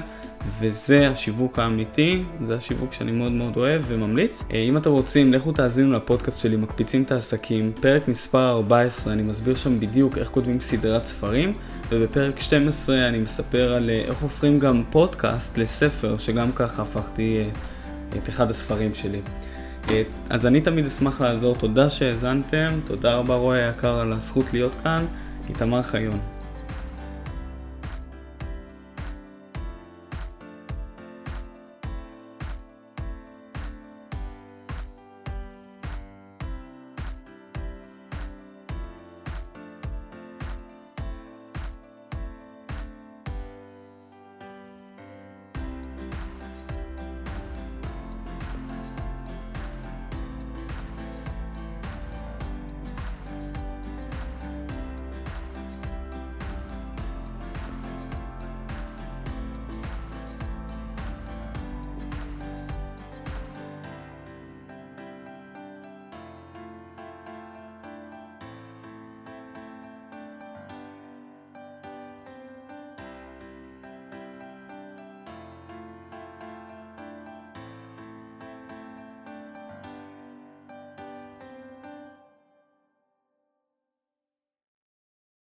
וזה 0.59 1.09
השיווק 1.09 1.59
האמיתי, 1.59 2.25
זה 2.43 2.57
השיווק 2.57 2.93
שאני 2.93 3.13
מאוד 3.13 3.33
מאוד 3.33 3.57
אוהב 3.57 3.83
וממליץ. 3.87 4.43
אה, 4.53 4.57
אם 4.57 4.77
אתם 4.77 4.91
רוצים, 4.91 5.33
לכו 5.33 5.53
תאזינו 5.53 5.93
לפודקאסט 5.93 6.41
שלי, 6.41 6.57
מקפיצים 6.57 7.03
את 7.03 7.13
העסקים, 7.13 7.73
פרק 7.81 8.09
מספר 8.09 8.51
14, 8.51 9.13
אני 9.13 9.23
מסביר 9.23 9.55
שם 9.55 9.81
בדיוק 9.81 10.19
איך 10.19 10.29
כותבים 10.29 10.61
סדרת 10.61 11.05
ספרים, 11.05 11.53
ובפרק 11.89 12.41
12 12.41 13.09
אני 13.09 13.19
מספר 13.19 13.73
על 13.73 13.91
אה, 13.91 14.03
איך 14.07 14.23
הופכים 14.23 14.59
גם 14.59 14.83
פודקאסט 14.91 15.59
לספר, 15.59 16.19
שגם 16.19 16.53
ככה 16.53 16.83
הפכתי 16.83 17.39
אה, 17.39 17.49
את 18.19 18.29
אחד 18.29 18.51
הספרים 18.51 18.95
שלי. 18.95 19.21
אז 20.31 20.47
אני 20.47 20.61
תמיד 20.61 20.87
אשמח 20.87 21.21
לעזור, 21.21 21.55
תודה 21.55 21.91
שהאזנתם, 21.91 22.81
תודה 22.85 23.15
רבה 23.15 23.35
רועי 23.35 23.65
היקר 23.65 24.01
על 24.01 24.13
הזכות 24.13 24.53
להיות 24.53 24.75
כאן, 24.83 25.05
איתמר 25.49 25.83
חיון. 25.83 26.40